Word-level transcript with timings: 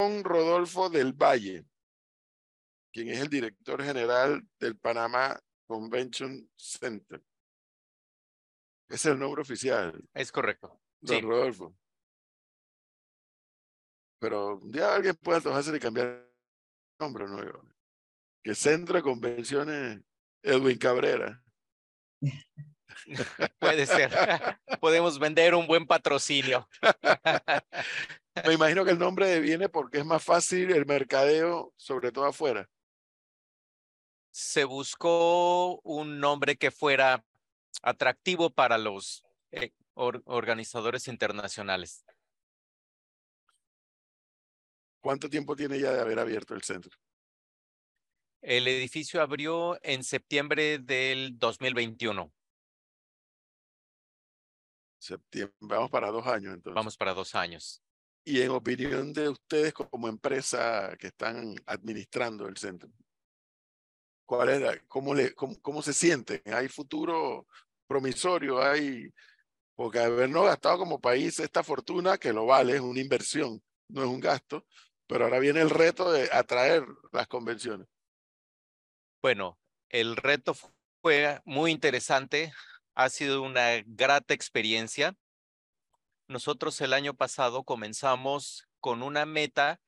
Rodolfo 0.00 0.88
del 0.90 1.12
Valle, 1.12 1.64
quien 2.92 3.08
es 3.08 3.20
el 3.20 3.28
director 3.28 3.82
general 3.82 4.46
del 4.60 4.78
Panamá 4.78 5.38
Convention 5.66 6.48
Center. 6.56 7.22
Es 8.88 9.04
el 9.06 9.18
nombre 9.18 9.42
oficial. 9.42 10.00
Es 10.14 10.30
correcto. 10.30 10.80
Don 11.00 11.16
Sí. 11.16 11.22
Rodolfo. 11.22 11.76
Pero 14.20 14.56
un 14.56 14.70
día 14.70 14.94
alguien 14.94 15.16
puede 15.16 15.38
antojarse 15.38 15.72
de 15.72 15.80
cambiar 15.80 16.06
el 16.06 16.26
nombre, 17.00 17.26
¿no? 17.26 17.38
Que 18.42 18.54
Centro 18.54 18.96
de 18.96 19.02
Convenciones 19.02 20.00
Edwin 20.42 20.78
Cabrera. 20.78 21.42
Puede 23.58 23.86
ser. 23.86 24.10
Podemos 24.80 25.18
vender 25.18 25.54
un 25.54 25.66
buen 25.66 25.86
patrocinio. 25.86 26.68
Me 28.44 28.54
imagino 28.54 28.84
que 28.84 28.90
el 28.90 28.98
nombre 28.98 29.40
viene 29.40 29.68
porque 29.68 29.98
es 29.98 30.04
más 30.04 30.22
fácil 30.22 30.70
el 30.70 30.84
mercadeo, 30.86 31.72
sobre 31.76 32.12
todo 32.12 32.26
afuera. 32.26 32.68
Se 34.30 34.64
buscó 34.64 35.80
un 35.80 36.20
nombre 36.20 36.56
que 36.56 36.70
fuera 36.70 37.24
atractivo 37.82 38.50
para 38.50 38.76
los 38.76 39.24
eh, 39.52 39.72
or- 39.94 40.22
organizadores 40.26 41.08
internacionales. 41.08 42.04
¿Cuánto 45.00 45.30
tiempo 45.30 45.56
tiene 45.56 45.78
ya 45.80 45.92
de 45.92 46.00
haber 46.00 46.18
abierto 46.18 46.54
el 46.54 46.62
centro? 46.62 46.90
El 48.42 48.68
edificio 48.68 49.22
abrió 49.22 49.78
en 49.82 50.04
septiembre 50.04 50.78
del 50.78 51.38
2021. 51.38 52.32
Septiembre. 54.98 55.56
Vamos 55.60 55.90
para 55.90 56.10
dos 56.10 56.26
años 56.26 56.54
entonces. 56.54 56.74
Vamos 56.74 56.96
para 56.96 57.14
dos 57.14 57.34
años. 57.34 57.82
Y 58.26 58.42
en 58.42 58.50
opinión 58.50 59.12
de 59.14 59.30
ustedes 59.30 59.72
como 59.72 60.06
empresa 60.08 60.94
que 60.98 61.06
están 61.06 61.54
administrando 61.66 62.46
el 62.46 62.58
centro, 62.58 62.90
¿cuál 64.24 64.48
es 64.50 64.60
la- 64.60 64.78
cómo, 64.86 65.14
le, 65.14 65.34
cómo, 65.34 65.56
cómo 65.60 65.82
se 65.82 65.92
sienten? 65.92 66.42
¿Hay 66.52 66.68
futuro 66.68 67.46
promisorio? 67.86 68.62
¿Hay, 68.62 69.08
porque 69.76 70.00
habernos 70.00 70.46
gastado 70.46 70.78
como 70.78 71.00
país 71.00 71.38
esta 71.40 71.62
fortuna, 71.64 72.18
que 72.18 72.32
lo 72.32 72.46
vale, 72.46 72.74
es 72.76 72.80
una 72.82 73.00
inversión, 73.00 73.62
no 73.88 74.02
es 74.02 74.08
un 74.08 74.20
gasto, 74.20 74.66
pero 75.06 75.24
ahora 75.24 75.38
viene 75.40 75.62
el 75.62 75.70
reto 75.70 76.12
de 76.12 76.28
atraer 76.32 76.84
las 77.12 77.28
convenciones. 77.28 77.88
Bueno, 79.22 79.58
el 79.88 80.16
reto 80.16 80.54
fu- 80.54 80.68
fue 81.02 81.40
muy 81.44 81.70
interesante. 81.72 82.52
Ha 82.94 83.08
sido 83.10 83.42
una 83.42 83.82
grata 83.86 84.34
experiencia. 84.34 85.14
Nosotros 86.28 86.80
el 86.80 86.92
año 86.92 87.14
pasado 87.14 87.62
comenzamos 87.62 88.66
con 88.80 89.04
una 89.04 89.26
meta. 89.26 89.80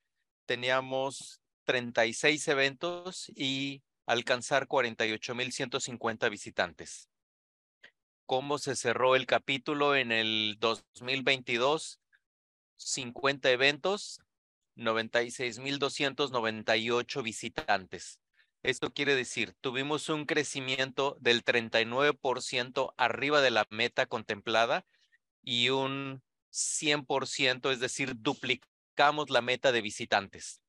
Teníamos 0.46 1.40
36 1.64 2.46
eventos 2.48 3.28
y 3.34 3.82
alcanzar 4.06 4.68
48.150 4.68 6.30
visitantes. 6.30 7.08
¿Cómo 8.24 8.58
se 8.58 8.76
cerró 8.76 9.16
el 9.16 9.26
capítulo 9.26 9.96
en 9.96 10.12
el 10.12 10.58
2022? 10.60 11.98
50 12.76 13.50
eventos, 13.50 14.20
96.298 14.76 17.22
visitantes. 17.24 18.20
Esto 18.62 18.92
quiere 18.92 19.16
decir, 19.16 19.56
tuvimos 19.60 20.08
un 20.08 20.24
crecimiento 20.24 21.16
del 21.20 21.44
39% 21.44 22.94
arriba 22.96 23.40
de 23.40 23.50
la 23.50 23.66
meta 23.70 24.06
contemplada 24.06 24.86
y 25.42 25.70
un 25.70 26.22
100%, 26.58 27.70
es 27.70 27.80
decir, 27.80 28.14
duplicamos 28.16 29.30
la 29.30 29.40
meta 29.40 29.72
de 29.72 29.80
visitantes. 29.80 30.60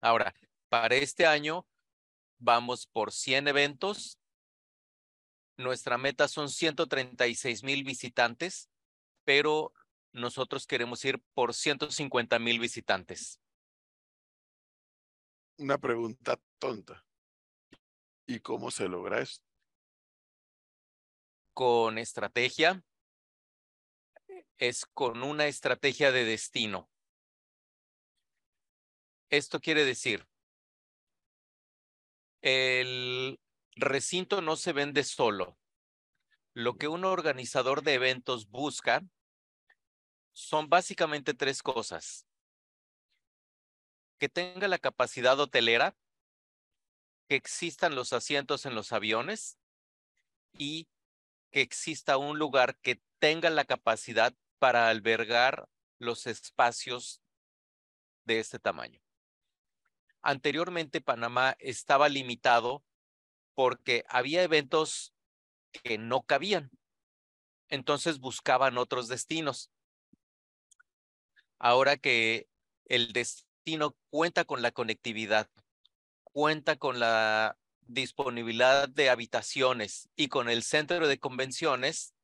Ahora, 0.00 0.34
para 0.68 0.96
este 0.96 1.26
año 1.26 1.66
vamos 2.38 2.86
por 2.86 3.12
100 3.12 3.48
eventos. 3.48 4.18
Nuestra 5.56 5.98
meta 5.98 6.28
son 6.28 6.48
136 6.48 7.62
mil 7.64 7.84
visitantes, 7.84 8.70
pero 9.24 9.72
nosotros 10.12 10.66
queremos 10.66 11.04
ir 11.04 11.20
por 11.34 11.54
150 11.54 12.38
mil 12.38 12.58
visitantes. 12.58 13.40
Una 15.58 15.76
pregunta 15.76 16.40
tonta. 16.58 17.04
¿Y 18.26 18.40
cómo 18.40 18.70
se 18.70 18.88
logra 18.88 19.20
eso? 19.20 19.42
con 21.60 21.98
estrategia 21.98 22.82
es 24.60 24.84
con 24.84 25.22
una 25.22 25.46
estrategia 25.46 26.12
de 26.12 26.24
destino. 26.24 26.90
Esto 29.30 29.58
quiere 29.58 29.84
decir, 29.84 30.28
el 32.42 33.40
recinto 33.74 34.42
no 34.42 34.56
se 34.56 34.72
vende 34.72 35.02
solo. 35.02 35.58
Lo 36.52 36.76
que 36.76 36.88
un 36.88 37.04
organizador 37.04 37.82
de 37.82 37.94
eventos 37.94 38.50
busca 38.50 39.02
son 40.32 40.68
básicamente 40.68 41.32
tres 41.32 41.62
cosas. 41.62 42.26
Que 44.18 44.28
tenga 44.28 44.68
la 44.68 44.78
capacidad 44.78 45.40
hotelera, 45.40 45.96
que 47.28 47.36
existan 47.36 47.94
los 47.94 48.12
asientos 48.12 48.66
en 48.66 48.74
los 48.74 48.92
aviones 48.92 49.58
y 50.52 50.86
que 51.50 51.62
exista 51.62 52.18
un 52.18 52.38
lugar 52.38 52.76
que 52.80 53.00
tenga 53.18 53.48
la 53.48 53.64
capacidad 53.64 54.34
para 54.60 54.88
albergar 54.90 55.68
los 55.98 56.26
espacios 56.26 57.20
de 58.24 58.38
este 58.38 58.58
tamaño. 58.58 59.00
Anteriormente 60.22 61.00
Panamá 61.00 61.56
estaba 61.58 62.08
limitado 62.08 62.84
porque 63.54 64.04
había 64.08 64.42
eventos 64.42 65.14
que 65.72 65.98
no 65.98 66.22
cabían. 66.22 66.70
Entonces 67.68 68.18
buscaban 68.18 68.78
otros 68.78 69.08
destinos. 69.08 69.70
Ahora 71.58 71.96
que 71.96 72.46
el 72.84 73.12
destino 73.12 73.96
cuenta 74.10 74.44
con 74.44 74.60
la 74.60 74.72
conectividad, 74.72 75.48
cuenta 76.22 76.76
con 76.76 77.00
la 77.00 77.56
disponibilidad 77.80 78.88
de 78.88 79.08
habitaciones 79.08 80.10
y 80.16 80.28
con 80.28 80.50
el 80.50 80.62
centro 80.62 81.08
de 81.08 81.18
convenciones, 81.18 82.14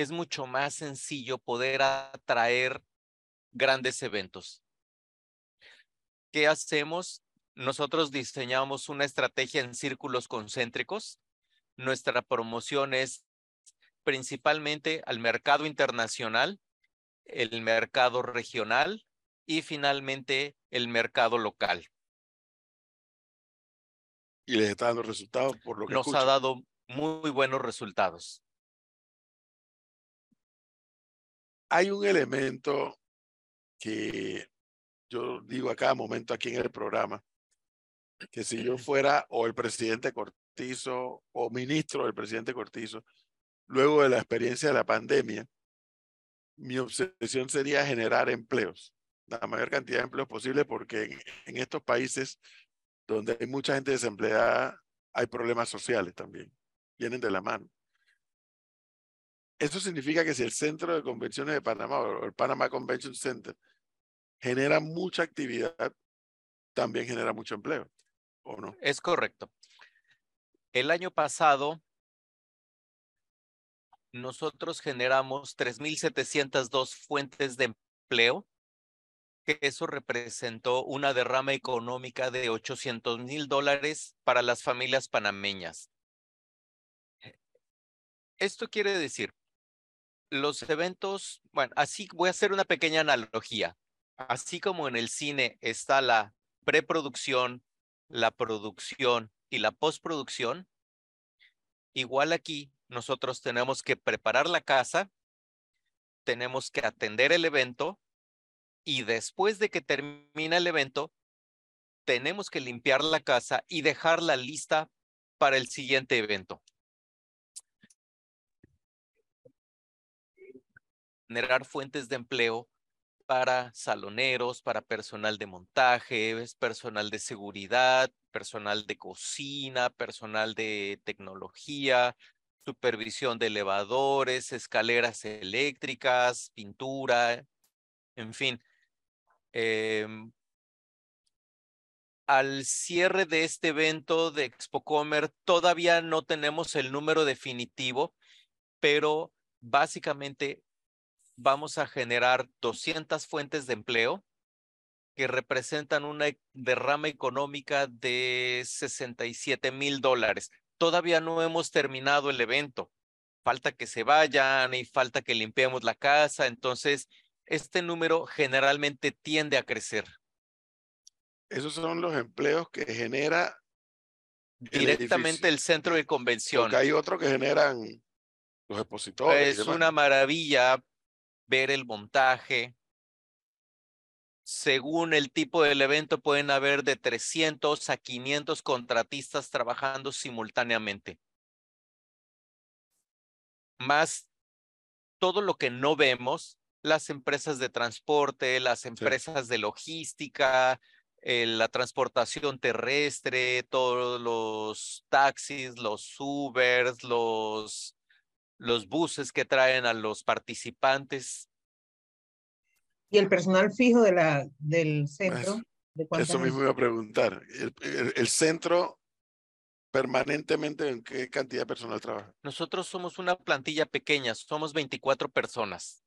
es 0.00 0.10
mucho 0.10 0.46
más 0.46 0.74
sencillo 0.74 1.38
poder 1.38 1.82
atraer 1.82 2.82
grandes 3.52 4.02
eventos. 4.02 4.62
¿Qué 6.32 6.46
hacemos? 6.46 7.22
Nosotros 7.54 8.10
diseñamos 8.10 8.88
una 8.88 9.04
estrategia 9.04 9.60
en 9.62 9.74
círculos 9.74 10.28
concéntricos. 10.28 11.18
Nuestra 11.76 12.22
promoción 12.22 12.94
es 12.94 13.24
principalmente 14.04 15.02
al 15.06 15.18
mercado 15.18 15.66
internacional, 15.66 16.60
el 17.24 17.60
mercado 17.62 18.22
regional 18.22 19.04
y 19.46 19.62
finalmente 19.62 20.56
el 20.70 20.88
mercado 20.88 21.38
local. 21.38 21.86
Y 24.46 24.56
les 24.56 24.70
está 24.70 24.86
dando 24.86 25.02
resultados 25.02 25.56
por 25.58 25.78
lo 25.78 25.86
que 25.86 25.94
Nos 25.94 26.14
ha 26.14 26.24
dado 26.24 26.62
muy 26.88 27.30
buenos 27.30 27.60
resultados. 27.60 28.42
Hay 31.72 31.92
un 31.92 32.04
elemento 32.04 32.98
que 33.78 34.50
yo 35.08 35.40
digo 35.42 35.70
a 35.70 35.76
cada 35.76 35.94
momento 35.94 36.34
aquí 36.34 36.48
en 36.50 36.56
el 36.56 36.70
programa, 36.70 37.22
que 38.32 38.42
si 38.42 38.62
yo 38.64 38.76
fuera 38.76 39.24
o 39.28 39.46
el 39.46 39.54
presidente 39.54 40.12
Cortizo 40.12 41.22
o 41.30 41.48
ministro 41.50 42.04
del 42.04 42.14
presidente 42.14 42.52
Cortizo, 42.52 43.04
luego 43.68 44.02
de 44.02 44.08
la 44.08 44.18
experiencia 44.18 44.68
de 44.70 44.74
la 44.74 44.84
pandemia, 44.84 45.46
mi 46.56 46.76
obsesión 46.78 47.48
sería 47.48 47.86
generar 47.86 48.28
empleos, 48.28 48.92
la 49.26 49.38
mayor 49.46 49.70
cantidad 49.70 49.98
de 49.98 50.04
empleos 50.04 50.28
posible, 50.28 50.64
porque 50.64 51.04
en, 51.04 51.20
en 51.46 51.56
estos 51.56 51.82
países 51.84 52.40
donde 53.06 53.36
hay 53.40 53.46
mucha 53.46 53.74
gente 53.74 53.92
desempleada, 53.92 54.82
hay 55.12 55.26
problemas 55.26 55.68
sociales 55.68 56.14
también, 56.16 56.52
vienen 56.98 57.20
de 57.20 57.30
la 57.30 57.40
mano. 57.40 57.70
Eso 59.60 59.78
significa 59.78 60.24
que 60.24 60.32
si 60.32 60.42
el 60.42 60.52
Centro 60.52 60.94
de 60.94 61.02
Convenciones 61.02 61.54
de 61.54 61.60
Panamá 61.60 61.98
o 62.00 62.24
el 62.24 62.32
Panama 62.32 62.70
Convention 62.70 63.14
Center 63.14 63.54
genera 64.38 64.80
mucha 64.80 65.22
actividad, 65.22 65.94
también 66.72 67.06
genera 67.06 67.34
mucho 67.34 67.56
empleo, 67.56 67.86
¿o 68.42 68.56
no? 68.56 68.74
Es 68.80 69.02
correcto. 69.02 69.50
El 70.72 70.90
año 70.90 71.10
pasado, 71.10 71.82
nosotros 74.12 74.80
generamos 74.80 75.58
3.702 75.58 76.94
fuentes 76.94 77.58
de 77.58 77.74
empleo, 77.74 78.46
que 79.44 79.58
eso 79.60 79.86
representó 79.86 80.84
una 80.84 81.12
derrama 81.12 81.52
económica 81.52 82.30
de 82.30 82.48
800 82.48 83.18
mil 83.18 83.46
dólares 83.46 84.16
para 84.24 84.40
las 84.40 84.62
familias 84.62 85.08
panameñas. 85.08 85.90
Esto 88.38 88.68
quiere 88.68 88.96
decir, 88.96 89.34
los 90.30 90.62
eventos, 90.62 91.42
bueno, 91.52 91.72
así 91.76 92.08
voy 92.14 92.28
a 92.28 92.30
hacer 92.30 92.52
una 92.52 92.64
pequeña 92.64 93.00
analogía. 93.00 93.76
Así 94.16 94.60
como 94.60 94.88
en 94.88 94.96
el 94.96 95.08
cine 95.08 95.58
está 95.60 96.00
la 96.00 96.34
preproducción, 96.64 97.64
la 98.08 98.30
producción 98.30 99.32
y 99.50 99.58
la 99.58 99.72
postproducción, 99.72 100.68
igual 101.94 102.32
aquí 102.32 102.72
nosotros 102.88 103.40
tenemos 103.40 103.82
que 103.82 103.96
preparar 103.96 104.48
la 104.48 104.60
casa, 104.60 105.10
tenemos 106.24 106.70
que 106.70 106.86
atender 106.86 107.32
el 107.32 107.44
evento 107.44 107.98
y 108.84 109.02
después 109.02 109.58
de 109.58 109.70
que 109.70 109.80
termina 109.80 110.56
el 110.56 110.66
evento, 110.66 111.12
tenemos 112.04 112.50
que 112.50 112.60
limpiar 112.60 113.02
la 113.02 113.20
casa 113.20 113.64
y 113.68 113.82
dejarla 113.82 114.36
lista 114.36 114.90
para 115.38 115.56
el 115.56 115.68
siguiente 115.68 116.18
evento. 116.18 116.62
Generar 121.30 121.64
fuentes 121.64 122.08
de 122.08 122.16
empleo 122.16 122.68
para 123.24 123.72
saloneros, 123.72 124.62
para 124.62 124.82
personal 124.82 125.38
de 125.38 125.46
montaje, 125.46 126.34
personal 126.58 127.08
de 127.08 127.20
seguridad, 127.20 128.10
personal 128.32 128.84
de 128.84 128.98
cocina, 128.98 129.90
personal 129.90 130.54
de 130.56 131.00
tecnología, 131.04 132.16
supervisión 132.64 133.38
de 133.38 133.46
elevadores, 133.46 134.50
escaleras 134.50 135.24
eléctricas, 135.24 136.50
pintura, 136.56 137.46
en 138.16 138.34
fin. 138.34 138.60
Em, 139.52 140.32
al 142.26 142.64
cierre 142.64 143.24
de 143.24 143.44
este 143.44 143.68
evento 143.68 144.32
de 144.32 144.46
ExpoComer 144.46 145.28
todavía 145.44 146.02
no 146.02 146.22
tenemos 146.22 146.74
el 146.74 146.90
número 146.90 147.24
definitivo, 147.24 148.12
pero 148.80 149.32
básicamente 149.60 150.64
vamos 151.42 151.78
a 151.78 151.86
generar 151.86 152.48
200 152.60 153.26
fuentes 153.26 153.66
de 153.66 153.72
empleo 153.72 154.24
que 155.14 155.26
representan 155.26 156.04
una 156.04 156.28
e, 156.28 156.40
derrama 156.52 157.08
económica 157.08 157.86
de 157.86 158.62
67 158.66 159.72
mil 159.72 160.00
dólares. 160.00 160.50
Todavía 160.78 161.20
no 161.20 161.42
hemos 161.42 161.70
terminado 161.70 162.30
el 162.30 162.40
evento. 162.40 162.90
Falta 163.42 163.72
que 163.72 163.86
se 163.86 164.02
vayan 164.02 164.74
y 164.74 164.84
falta 164.84 165.22
que 165.22 165.34
limpiemos 165.34 165.82
la 165.82 165.94
casa. 165.94 166.46
Entonces, 166.46 167.08
este 167.46 167.82
número 167.82 168.26
generalmente 168.26 169.12
tiende 169.12 169.56
a 169.56 169.62
crecer. 169.62 170.04
Esos 171.48 171.74
son 171.74 172.00
los 172.00 172.14
empleos 172.14 172.70
que 172.70 172.86
genera 172.86 173.58
directamente 174.58 175.48
el, 175.48 175.58
centro 175.58 175.94
de 175.94 176.04
convención. 176.04 176.64
Porque 176.64 176.76
hay 176.76 176.92
otros 176.92 177.18
que 177.18 177.28
generan 177.28 177.80
los 178.68 178.78
expositores. 178.78 179.58
Es 179.58 179.66
una 179.66 179.90
maravilla 179.90 180.82
ver 181.50 181.70
el 181.70 181.84
montaje. 181.84 182.74
Según 184.44 185.12
el 185.12 185.30
tipo 185.30 185.62
del 185.62 185.82
evento, 185.82 186.20
pueden 186.20 186.50
haber 186.50 186.82
de 186.84 186.96
300 186.96 187.90
a 187.90 187.96
500 187.96 188.62
contratistas 188.62 189.50
trabajando 189.50 190.12
simultáneamente. 190.12 191.18
Más 193.78 194.28
todo 195.18 195.42
lo 195.42 195.54
que 195.54 195.70
no 195.70 195.96
vemos, 195.96 196.58
las 196.82 197.10
empresas 197.10 197.58
de 197.58 197.68
transporte, 197.68 198.60
las 198.60 198.86
empresas 198.86 199.48
de 199.48 199.58
logística, 199.58 200.80
eh, 201.22 201.46
la 201.46 201.68
transportación 201.68 202.58
terrestre, 202.58 203.62
todos 203.64 204.20
los 204.20 205.04
taxis, 205.08 205.78
los 205.78 206.14
Ubers, 206.18 207.02
los 207.04 207.96
los 208.60 208.88
buses 208.88 209.32
que 209.32 209.44
traen 209.44 209.86
a 209.86 209.94
los 209.94 210.22
participantes. 210.22 211.48
¿Y 213.10 213.18
el 213.18 213.28
personal 213.28 213.72
fijo 213.72 214.02
de 214.02 214.12
la, 214.12 214.46
del 214.58 215.08
centro? 215.08 215.60
eso 216.18 216.38
mismo 216.38 216.60
iba 216.60 216.70
a 216.70 216.76
preguntar. 216.76 217.42
El, 217.80 218.28
centro 218.28 219.00
permanentemente 219.90 220.88
en 220.88 221.02
qué 221.02 221.28
cantidad 221.28 221.62
de 221.62 221.66
personal 221.66 222.00
trabaja? 222.00 222.32
Nosotros 222.42 222.86
somos 222.86 223.18
una 223.18 223.34
plantilla 223.34 223.86
pequeña, 223.86 224.34
somos 224.34 224.72
24 224.72 225.28
personas. 225.30 226.04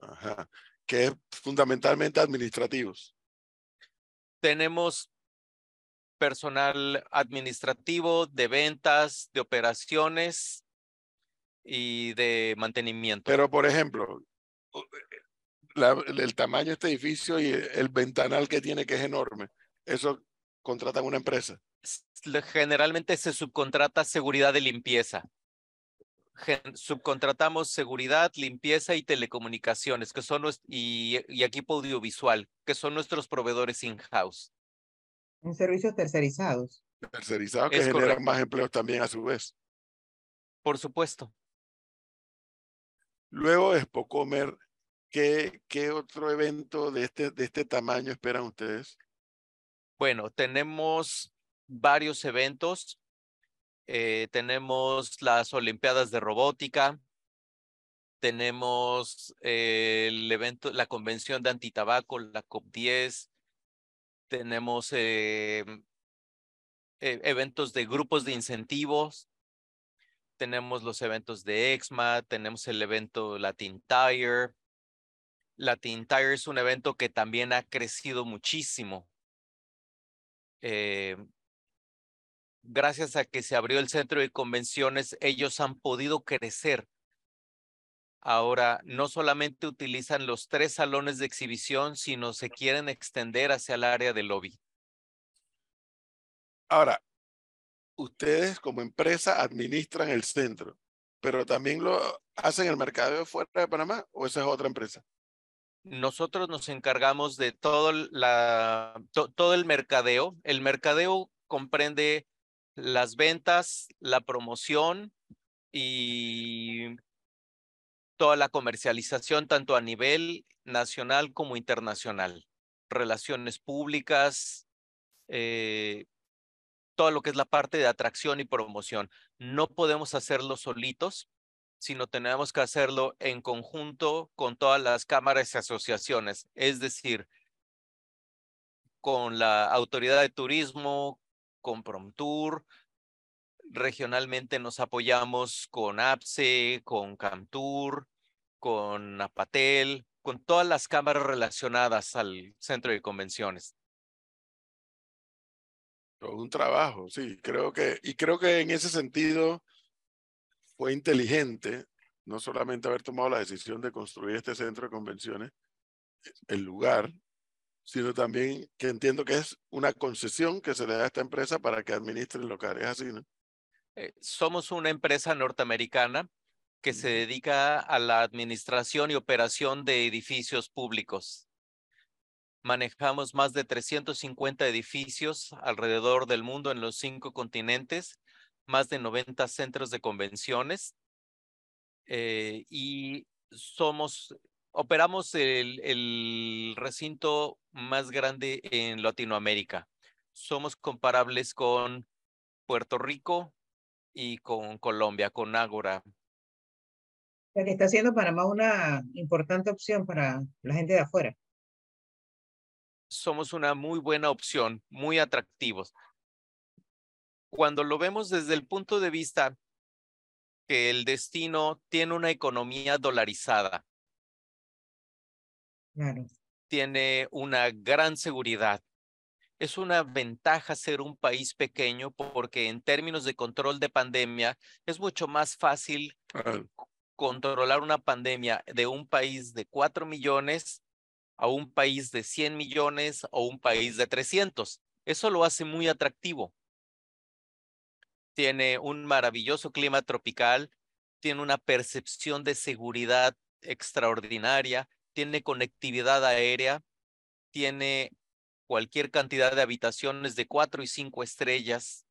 Ajá. 0.00 0.48
Que 0.86 1.06
es 1.06 1.14
fundamentalmente 1.30 2.20
administrativos. 2.20 3.14
Tenemos 4.40 5.10
personal 6.18 7.04
administrativo, 7.12 8.26
de 8.26 8.48
ventas, 8.48 9.30
de 9.32 9.40
operaciones, 9.40 10.64
y 11.68 12.14
de 12.14 12.54
mantenimiento. 12.56 13.30
Pero, 13.30 13.50
por 13.50 13.66
ejemplo, 13.66 14.22
el 15.74 16.34
tamaño 16.34 16.68
de 16.68 16.72
este 16.72 16.88
edificio 16.88 17.38
y 17.38 17.48
el 17.48 17.90
ventanal 17.90 18.48
que 18.48 18.60
tiene, 18.60 18.86
que 18.86 18.94
es 18.94 19.02
enorme, 19.02 19.48
eso 19.84 20.24
contratan 20.62 21.04
una 21.04 21.18
empresa. 21.18 21.60
Generalmente 22.52 23.16
se 23.16 23.32
subcontrata 23.32 24.04
seguridad 24.04 24.52
de 24.54 24.62
limpieza. 24.62 25.24
subcontratamos 26.74 27.68
seguridad, 27.68 28.32
limpieza 28.34 28.94
y 28.94 29.02
telecomunicaciones, 29.02 30.12
que 30.12 30.22
son 30.22 30.44
y, 30.66 31.20
y 31.28 31.42
equipo 31.42 31.74
audiovisual, 31.74 32.48
que 32.64 32.74
son 32.74 32.94
nuestros 32.94 33.28
proveedores 33.28 33.84
in-house. 33.84 34.52
En 35.42 35.54
servicios 35.54 35.94
tercerizados. 35.94 36.82
Tercerizados 37.12 37.70
que 37.70 37.82
generan 37.82 38.24
más 38.24 38.40
empleos 38.40 38.70
también 38.70 39.02
a 39.02 39.08
su 39.08 39.22
vez. 39.22 39.54
Por 40.62 40.78
supuesto. 40.78 41.32
Luego 43.30 43.74
de 43.74 43.82
Spocomer, 43.82 44.56
¿qué, 45.10 45.60
¿qué 45.68 45.90
otro 45.90 46.30
evento 46.30 46.90
de 46.90 47.04
este, 47.04 47.30
de 47.30 47.44
este 47.44 47.64
tamaño 47.64 48.10
esperan 48.12 48.44
ustedes? 48.44 48.96
Bueno, 49.98 50.30
tenemos 50.30 51.34
varios 51.66 52.24
eventos. 52.24 52.98
Eh, 53.86 54.28
tenemos 54.30 55.20
las 55.20 55.52
Olimpiadas 55.52 56.10
de 56.10 56.20
Robótica. 56.20 56.98
Tenemos 58.20 59.34
eh, 59.42 60.06
el 60.08 60.30
evento, 60.32 60.72
la 60.72 60.86
Convención 60.86 61.42
de 61.42 61.50
Antitabaco, 61.50 62.18
la 62.18 62.42
COP10. 62.42 63.30
Tenemos 64.28 64.92
eh, 64.92 65.64
eventos 67.00 67.72
de 67.72 67.86
grupos 67.86 68.24
de 68.24 68.32
incentivos 68.32 69.27
tenemos 70.38 70.82
los 70.82 71.02
eventos 71.02 71.44
de 71.44 71.74
EXMA, 71.74 72.22
tenemos 72.22 72.66
el 72.68 72.80
evento 72.80 73.38
Latin 73.38 73.82
Tire. 73.86 74.54
Latin 75.56 76.06
Tire 76.06 76.34
es 76.34 76.46
un 76.46 76.56
evento 76.56 76.94
que 76.94 77.08
también 77.08 77.52
ha 77.52 77.62
crecido 77.62 78.24
muchísimo. 78.24 79.08
Eh, 80.62 81.16
gracias 82.62 83.16
a 83.16 83.24
que 83.24 83.42
se 83.42 83.56
abrió 83.56 83.78
el 83.78 83.88
centro 83.88 84.20
de 84.20 84.30
convenciones, 84.30 85.16
ellos 85.20 85.60
han 85.60 85.74
podido 85.78 86.24
crecer. 86.24 86.88
Ahora, 88.20 88.80
no 88.84 89.08
solamente 89.08 89.66
utilizan 89.66 90.26
los 90.26 90.48
tres 90.48 90.74
salones 90.74 91.18
de 91.18 91.26
exhibición, 91.26 91.96
sino 91.96 92.32
se 92.32 92.50
quieren 92.50 92.88
extender 92.88 93.52
hacia 93.52 93.76
el 93.76 93.84
área 93.84 94.12
de 94.12 94.22
lobby. 94.22 94.58
Ahora, 96.68 97.00
ustedes 97.98 98.60
como 98.60 98.80
empresa 98.80 99.42
administran 99.42 100.08
el 100.08 100.24
centro, 100.24 100.78
pero 101.20 101.44
también 101.44 101.82
lo 101.82 102.00
hacen 102.36 102.68
el 102.68 102.76
mercado 102.76 103.26
fuera 103.26 103.50
de 103.54 103.68
Panamá 103.68 104.06
o 104.12 104.26
esa 104.26 104.40
es 104.40 104.46
otra 104.46 104.68
empresa? 104.68 105.04
Nosotros 105.82 106.48
nos 106.48 106.68
encargamos 106.68 107.36
de 107.36 107.52
todo, 107.52 107.90
el 107.90 109.64
mercadeo. 109.64 110.36
El 110.44 110.60
mercadeo 110.60 111.30
comprende 111.46 112.26
las 112.74 113.16
ventas, 113.16 113.88
la 113.98 114.20
promoción 114.20 115.12
y 115.72 116.96
toda 118.16 118.36
la 118.36 118.48
comercialización, 118.48 119.48
tanto 119.48 119.76
a 119.76 119.80
nivel 119.80 120.46
nacional 120.64 121.32
como 121.32 121.56
internacional. 121.56 122.46
Relaciones 122.90 123.58
públicas, 123.58 124.68
eh, 125.28 126.06
todo 126.98 127.12
lo 127.12 127.22
que 127.22 127.30
es 127.30 127.36
la 127.36 127.44
parte 127.44 127.78
de 127.78 127.86
atracción 127.86 128.40
y 128.40 128.44
promoción. 128.44 129.08
No 129.38 129.68
podemos 129.68 130.16
hacerlo 130.16 130.56
solitos, 130.56 131.30
sino 131.78 132.08
tenemos 132.08 132.52
que 132.52 132.60
hacerlo 132.60 133.14
en 133.20 133.40
conjunto 133.40 134.32
con 134.34 134.56
todas 134.56 134.82
las 134.82 135.06
cámaras 135.06 135.54
y 135.54 135.58
asociaciones, 135.58 136.48
es 136.56 136.80
decir, 136.80 137.28
con 139.00 139.38
la 139.38 139.66
autoridad 139.66 140.20
de 140.20 140.28
turismo, 140.28 141.20
con 141.60 141.84
Promtour, 141.84 142.66
regionalmente 143.70 144.58
nos 144.58 144.80
apoyamos 144.80 145.68
con 145.70 146.00
APSE, 146.00 146.80
con 146.82 147.16
Camtour, 147.16 148.08
con 148.58 149.20
Apatel, 149.20 150.04
con 150.22 150.42
todas 150.42 150.66
las 150.66 150.88
cámaras 150.88 151.22
relacionadas 151.22 152.16
al 152.16 152.56
centro 152.58 152.90
de 152.90 153.00
convenciones 153.00 153.77
un 156.20 156.50
trabajo, 156.50 157.08
sí, 157.10 157.36
creo 157.42 157.72
que, 157.72 157.98
y 158.02 158.14
creo 158.14 158.38
que 158.38 158.60
en 158.60 158.70
ese 158.70 158.88
sentido 158.88 159.62
fue 160.76 160.92
inteligente 160.92 161.86
no 162.24 162.40
solamente 162.40 162.88
haber 162.88 163.02
tomado 163.02 163.30
la 163.30 163.38
decisión 163.38 163.80
de 163.80 163.90
construir 163.90 164.36
este 164.36 164.54
centro 164.54 164.86
de 164.86 164.90
convenciones, 164.90 165.50
el 166.46 166.62
lugar, 166.62 167.12
sino 167.84 168.12
también 168.12 168.68
que 168.76 168.88
entiendo 168.88 169.24
que 169.24 169.38
es 169.38 169.56
una 169.70 169.92
concesión 169.94 170.60
que 170.60 170.74
se 170.74 170.86
le 170.86 170.94
da 170.94 171.04
a 171.04 171.06
esta 171.06 171.22
empresa 171.22 171.58
para 171.58 171.82
que 171.82 171.94
administre 171.94 172.42
el 172.42 172.48
local. 172.48 172.78
Es 172.78 172.86
así, 172.86 173.06
¿no? 173.06 173.24
Eh, 173.96 174.12
somos 174.20 174.70
una 174.70 174.90
empresa 174.90 175.34
norteamericana 175.34 176.28
que 176.82 176.92
se 176.92 177.08
dedica 177.08 177.80
a 177.80 177.98
la 177.98 178.20
administración 178.20 179.10
y 179.10 179.14
operación 179.14 179.84
de 179.84 180.06
edificios 180.06 180.68
públicos. 180.68 181.47
Manejamos 182.62 183.34
más 183.34 183.52
de 183.52 183.64
350 183.64 184.66
edificios 184.66 185.52
alrededor 185.62 186.26
del 186.26 186.42
mundo 186.42 186.70
en 186.70 186.80
los 186.80 186.96
cinco 186.96 187.32
continentes, 187.32 188.18
más 188.66 188.88
de 188.88 188.98
90 188.98 189.48
centros 189.48 189.90
de 189.90 190.00
convenciones 190.00 190.94
eh, 192.08 192.64
y 192.70 193.26
somos, 193.50 194.34
operamos 194.72 195.34
el, 195.34 196.74
recinto 196.76 197.58
más 197.70 198.10
grande 198.10 198.60
en 198.64 199.02
Latinoamérica. 199.02 199.86
Somos 200.32 200.74
comparables 200.74 201.52
con 201.52 202.06
Puerto 202.66 202.96
Rico 202.96 203.52
y 204.14 204.38
con 204.38 204.78
Colombia, 204.78 205.30
con 205.30 205.54
Ágora. 205.54 206.02
Que 207.54 207.72
está 207.72 207.86
haciendo 207.86 208.14
Panamá 208.14 208.46
una 208.46 209.02
importante 209.14 209.70
opción 209.70 210.06
para 210.06 210.42
la 210.62 210.74
gente 210.74 210.94
de 210.94 211.00
afuera. 211.00 211.34
Somos 213.08 213.52
una 213.52 213.74
muy 213.74 213.98
buena 213.98 214.30
opción, 214.30 214.82
muy 214.90 215.18
atractivos. 215.18 215.94
Cuando 217.50 217.82
lo 217.82 217.98
vemos 217.98 218.28
desde 218.28 218.54
el 218.54 218.66
punto 218.66 219.00
de 219.00 219.10
vista 219.10 219.56
que 220.68 220.90
el 220.90 221.04
destino 221.04 221.80
tiene 221.88 222.14
una 222.14 222.30
economía 222.30 222.98
dolarizada, 222.98 223.86
Claro. 225.94 226.26
tiene 226.68 227.26
una 227.30 227.70
gran 227.70 228.16
seguridad. 228.16 228.82
Es 229.58 229.78
una 229.78 230.02
ventaja 230.04 230.76
ser 230.76 231.00
un 231.00 231.16
país 231.16 231.54
pequeño 231.54 232.10
porque 232.12 232.68
en 232.68 232.80
términos 232.82 233.24
de 233.24 233.34
control 233.34 233.80
de 233.80 233.88
pandemia 233.88 234.56
es 234.86 235.00
mucho 235.00 235.26
más 235.26 235.56
fácil 235.56 236.16
controlar 237.16 237.80
una 237.80 237.98
pandemia 237.98 238.62
de 238.66 238.86
un 238.86 239.08
país 239.08 239.54
de 239.54 239.66
4 239.66 240.06
millones 240.06 240.84
a 241.38 241.46
un 241.46 241.72
país 241.72 242.10
de 242.10 242.22
100 242.22 242.56
millones 242.56 243.26
o 243.30 243.46
un 243.46 243.58
país 243.58 243.96
de 243.96 244.06
300. 244.06 244.80
Eso 245.06 245.30
lo 245.30 245.44
hace 245.44 245.64
muy 245.64 245.88
atractivo. 245.88 246.52
Tiene 248.34 248.78
un 248.78 249.04
maravilloso 249.04 249.72
clima 249.72 250.02
tropical, 250.02 250.70
tiene 251.20 251.40
una 251.40 251.56
percepción 251.56 252.44
de 252.44 252.54
seguridad 252.54 253.36
extraordinaria, 253.62 254.88
tiene 255.12 255.42
conectividad 255.42 256.24
aérea, 256.24 256.82
tiene 257.50 258.12
cualquier 258.66 259.10
cantidad 259.10 259.54
de 259.54 259.62
habitaciones 259.62 260.36
de 260.36 260.46
cuatro 260.46 260.82
y 260.82 260.86
cinco 260.86 261.22
estrellas. 261.22 262.04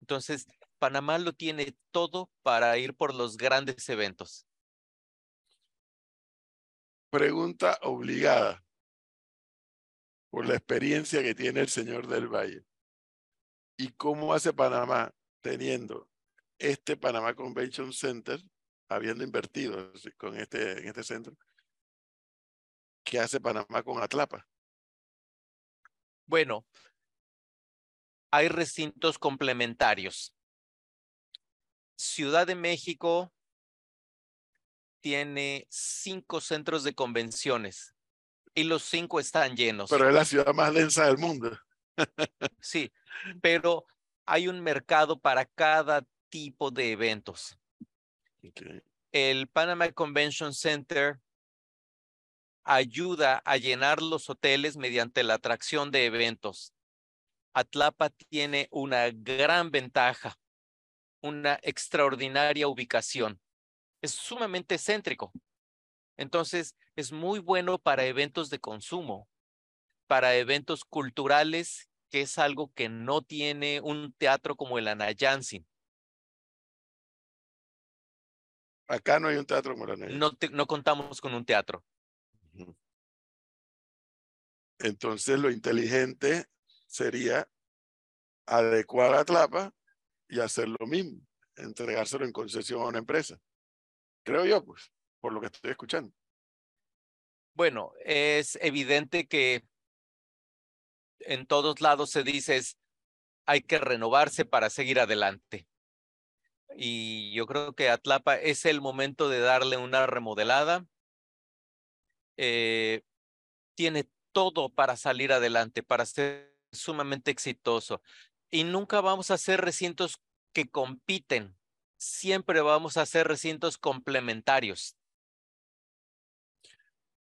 Entonces, 0.00 0.46
Panamá 0.78 1.18
lo 1.18 1.32
tiene 1.32 1.76
todo 1.90 2.30
para 2.42 2.78
ir 2.78 2.94
por 2.94 3.14
los 3.14 3.36
grandes 3.36 3.88
eventos. 3.88 4.47
Pregunta 7.10 7.78
obligada 7.82 8.62
por 10.30 10.46
la 10.46 10.54
experiencia 10.56 11.22
que 11.22 11.34
tiene 11.34 11.60
el 11.60 11.68
señor 11.68 12.06
del 12.06 12.28
Valle. 12.28 12.64
¿Y 13.78 13.92
cómo 13.92 14.34
hace 14.34 14.52
Panamá 14.52 15.10
teniendo 15.40 16.10
este 16.58 16.96
Panamá 16.96 17.34
Convention 17.34 17.92
Center, 17.92 18.40
habiendo 18.88 19.24
invertido 19.24 19.92
con 20.18 20.36
este, 20.36 20.80
en 20.80 20.88
este 20.88 21.02
centro? 21.02 21.34
¿Qué 23.04 23.18
hace 23.18 23.40
Panamá 23.40 23.82
con 23.82 24.02
Atlapa? 24.02 24.46
Bueno, 26.26 26.66
hay 28.30 28.48
recintos 28.48 29.18
complementarios. 29.18 30.34
Ciudad 31.96 32.46
de 32.46 32.54
México 32.54 33.32
tiene 35.00 35.66
cinco 35.70 36.40
centros 36.40 36.84
de 36.84 36.94
convenciones 36.94 37.94
y 38.54 38.64
los 38.64 38.82
cinco 38.82 39.20
están 39.20 39.56
llenos. 39.56 39.90
Pero 39.90 40.08
es 40.08 40.14
la 40.14 40.24
ciudad 40.24 40.52
más 40.54 40.74
densa 40.74 41.06
del 41.06 41.18
mundo. 41.18 41.58
Sí, 42.60 42.92
pero 43.40 43.86
hay 44.24 44.46
un 44.46 44.60
mercado 44.60 45.18
para 45.18 45.46
cada 45.46 46.06
tipo 46.28 46.70
de 46.70 46.92
eventos. 46.92 47.58
El 49.10 49.48
Panama 49.48 49.90
Convention 49.90 50.54
Center 50.54 51.18
ayuda 52.62 53.38
a 53.44 53.56
llenar 53.56 54.02
los 54.02 54.28
hoteles 54.28 54.76
mediante 54.76 55.24
la 55.24 55.34
atracción 55.34 55.90
de 55.90 56.06
eventos. 56.06 56.74
Atlapa 57.54 58.10
tiene 58.10 58.68
una 58.70 59.10
gran 59.10 59.70
ventaja, 59.70 60.38
una 61.20 61.58
extraordinaria 61.62 62.68
ubicación. 62.68 63.40
Es 64.02 64.12
sumamente 64.12 64.78
céntrico. 64.78 65.32
Entonces, 66.16 66.76
es 66.96 67.12
muy 67.12 67.38
bueno 67.38 67.78
para 67.78 68.04
eventos 68.04 68.50
de 68.50 68.58
consumo, 68.58 69.28
para 70.06 70.36
eventos 70.36 70.84
culturales, 70.84 71.88
que 72.10 72.22
es 72.22 72.38
algo 72.38 72.72
que 72.72 72.88
no 72.88 73.22
tiene 73.22 73.80
un 73.80 74.12
teatro 74.14 74.56
como 74.56 74.78
el 74.78 74.88
Anayansi. 74.88 75.64
Acá 78.88 79.20
no 79.20 79.28
hay 79.28 79.36
un 79.36 79.44
teatro 79.44 79.76
morano. 79.76 80.06
No, 80.08 80.34
te- 80.34 80.48
no 80.48 80.66
contamos 80.66 81.20
con 81.20 81.34
un 81.34 81.44
teatro. 81.44 81.84
Entonces 84.78 85.38
lo 85.38 85.50
inteligente 85.50 86.46
sería 86.86 87.48
adecuar 88.46 89.14
a 89.14 89.20
Atlapa 89.20 89.74
y 90.28 90.40
hacer 90.40 90.68
lo 90.68 90.86
mismo, 90.86 91.20
entregárselo 91.56 92.24
en 92.24 92.32
concesión 92.32 92.80
a 92.82 92.86
una 92.86 92.98
empresa. 92.98 93.38
Creo 94.28 94.44
yo, 94.44 94.62
pues, 94.62 94.92
por 95.20 95.32
lo 95.32 95.40
que 95.40 95.46
estoy 95.46 95.70
escuchando. 95.70 96.12
Bueno, 97.54 97.94
es 98.04 98.58
evidente 98.60 99.26
que 99.26 99.64
en 101.20 101.46
todos 101.46 101.80
lados 101.80 102.10
se 102.10 102.24
dice 102.24 102.58
es, 102.58 102.76
hay 103.46 103.62
que 103.62 103.78
renovarse 103.78 104.44
para 104.44 104.68
seguir 104.68 105.00
adelante. 105.00 105.66
Y 106.76 107.32
yo 107.32 107.46
creo 107.46 107.72
que 107.72 107.88
Atlapa 107.88 108.36
es 108.36 108.66
el 108.66 108.82
momento 108.82 109.30
de 109.30 109.40
darle 109.40 109.78
una 109.78 110.06
remodelada. 110.06 110.86
Eh, 112.36 113.00
tiene 113.74 114.10
todo 114.32 114.68
para 114.68 114.96
salir 114.96 115.32
adelante, 115.32 115.82
para 115.82 116.04
ser 116.04 116.54
sumamente 116.70 117.30
exitoso. 117.30 118.02
Y 118.50 118.64
nunca 118.64 119.00
vamos 119.00 119.30
a 119.30 119.34
hacer 119.34 119.62
recintos 119.62 120.20
que 120.52 120.68
compiten. 120.68 121.57
Siempre 121.98 122.60
vamos 122.60 122.96
a 122.96 123.02
hacer 123.02 123.26
recintos 123.26 123.76
complementarios. 123.76 124.96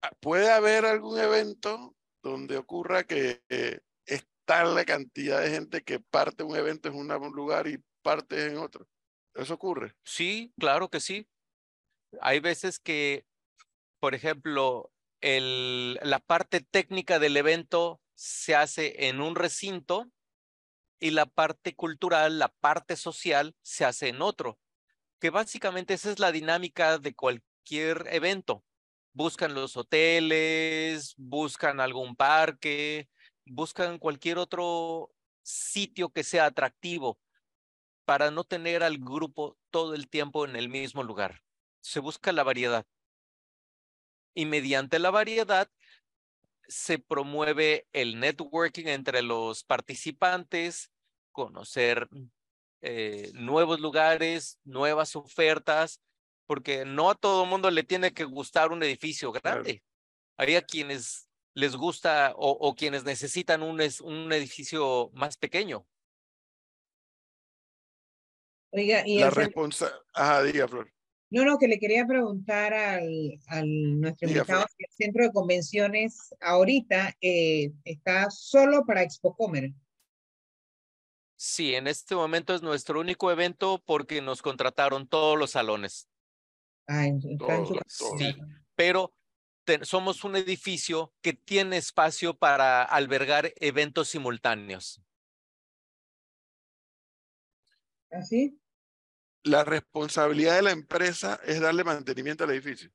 Ah, 0.02 0.12
¿Puede 0.20 0.52
haber 0.52 0.86
algún 0.86 1.20
evento 1.20 1.96
donde 2.22 2.58
ocurra 2.58 3.04
que 3.04 3.44
eh, 3.50 3.80
es 4.06 4.28
tal 4.46 4.76
la 4.76 4.84
cantidad 4.84 5.42
de 5.42 5.52
gente 5.52 5.84
que 5.84 6.00
parte 6.00 6.44
un 6.44 6.56
evento 6.56 6.90
en 6.90 6.96
un 6.96 7.08
lugar 7.34 7.68
y 7.68 7.82
parte 8.02 8.48
en 8.48 8.58
otro? 8.58 8.88
Eso 9.36 9.54
ocurre. 9.54 9.96
Sí, 10.04 10.54
claro 10.60 10.90
que 10.90 11.00
sí. 11.00 11.28
Hay 12.20 12.40
veces 12.40 12.80
que, 12.80 13.26
por 14.00 14.14
ejemplo, 14.14 14.92
el, 15.22 16.00
la 16.02 16.20
parte 16.20 16.62
técnica 16.62 17.20
del 17.20 17.38
evento 17.38 18.02
se 18.16 18.56
hace 18.56 19.08
en 19.08 19.22
un 19.22 19.36
recinto 19.36 20.12
y 21.00 21.12
la 21.12 21.26
parte 21.26 21.76
cultural, 21.76 22.40
la 22.40 22.50
parte 22.50 22.96
social 22.96 23.56
se 23.62 23.86
hace 23.86 24.10
en 24.10 24.22
otro, 24.22 24.60
que 25.24 25.30
básicamente 25.30 25.94
esa 25.94 26.12
es 26.12 26.20
la 26.20 26.34
dinámica 26.34 26.98
de 27.00 27.16
cualquier 27.16 28.08
evento. 28.12 28.62
Buscan 29.14 29.54
los 29.54 29.78
hoteles, 29.78 31.14
buscan 31.16 31.80
algún 31.80 32.18
parque, 32.18 33.08
buscan 33.46 34.00
cualquier 34.00 34.38
otro 34.38 35.14
sitio 35.42 36.10
que 36.10 36.26
sea 36.26 36.48
atractivo 36.48 37.18
para 38.04 38.32
no 38.32 38.44
tener 38.44 38.84
al 38.84 38.98
grupo 38.98 39.58
todo 39.70 39.94
el 39.94 40.10
tiempo 40.10 40.44
en 40.44 40.58
el 40.58 40.68
mismo 40.68 41.04
lugar. 41.04 41.42
Se 41.80 42.02
busca 42.02 42.34
la 42.34 42.44
variedad. 42.44 42.86
Y 44.34 44.44
mediante 44.46 45.00
la 45.00 45.10
variedad 45.10 45.72
se 46.68 47.00
promueve 47.00 47.88
el 47.94 48.20
networking 48.20 48.88
entre 48.88 49.22
los 49.22 49.64
participantes, 49.64 50.92
conocer 51.32 52.10
eh, 52.84 53.32
nuevos 53.34 53.80
lugares, 53.80 54.60
nuevas 54.64 55.16
ofertas, 55.16 56.02
porque 56.46 56.84
no 56.86 57.10
a 57.10 57.16
todo 57.16 57.46
mundo 57.46 57.72
le 57.72 57.84
tiene 57.84 58.14
que 58.14 58.26
gustar 58.26 58.72
un 58.72 58.84
edificio 58.84 59.32
grande. 59.32 59.82
Hay 60.38 60.56
a 60.56 60.62
quienes 60.62 61.30
les 61.56 61.76
gusta 61.76 62.34
o, 62.36 62.52
o 62.52 62.76
quienes 62.76 63.04
necesitan 63.06 63.64
un, 63.64 63.80
es- 63.80 64.02
un 64.02 64.32
edificio 64.34 65.10
más 65.14 65.38
pequeño. 65.38 65.88
Oiga, 68.72 69.08
y 69.08 69.20
La 69.20 69.28
el 69.28 69.34
centro, 69.34 69.46
responsa... 69.46 69.92
Ajá, 70.14 70.44
diga, 70.44 70.68
Flor. 70.68 70.92
No, 71.30 71.46
no, 71.46 71.58
que 71.58 71.68
le 71.68 71.80
quería 71.80 72.06
preguntar 72.06 72.74
al, 72.74 73.40
al 73.48 74.00
nuestro 74.02 74.28
Diga, 74.28 74.42
invitado 74.42 74.66
si 74.76 74.84
el 74.84 74.92
centro 74.92 75.24
de 75.24 75.32
convenciones 75.32 76.34
ahorita 76.42 77.16
eh, 77.22 77.72
está 77.86 78.30
solo 78.30 78.84
para 78.86 79.02
Expocomer. 79.04 79.72
Sí, 81.46 81.76
en 81.76 81.88
este 81.88 82.16
momento 82.16 82.56
es 82.56 82.62
nuestro 82.62 83.02
único 83.02 83.30
evento 83.30 83.84
porque 83.86 84.22
nos 84.22 84.42
contrataron 84.42 85.10
todos 85.10 85.38
los 85.38 85.52
salones, 85.52 86.08
Ah, 86.88 87.06
en- 87.06 87.18
está 87.18 87.56
en 87.58 87.66
su 87.68 87.74
Todos, 87.74 87.98
todos. 87.98 88.12
capacidad. 88.22 88.48
pero 88.76 89.14
te- 89.66 89.84
somos 89.84 90.24
un 90.24 90.38
edificio 90.38 91.14
que 91.22 91.34
tiene 91.34 91.76
espacio 91.76 92.34
para 92.34 92.82
albergar 92.82 93.52
eventos 93.58 94.08
simultáneos. 94.08 95.02
¿Así? 98.10 98.58
La 99.44 99.66
responsabilidad 99.66 100.56
de 100.56 100.62
la 100.62 100.72
empresa 100.72 101.42
es 101.46 101.60
darle 101.60 101.84
mantenimiento 101.84 102.46
al 102.46 102.52
edificio. 102.52 102.90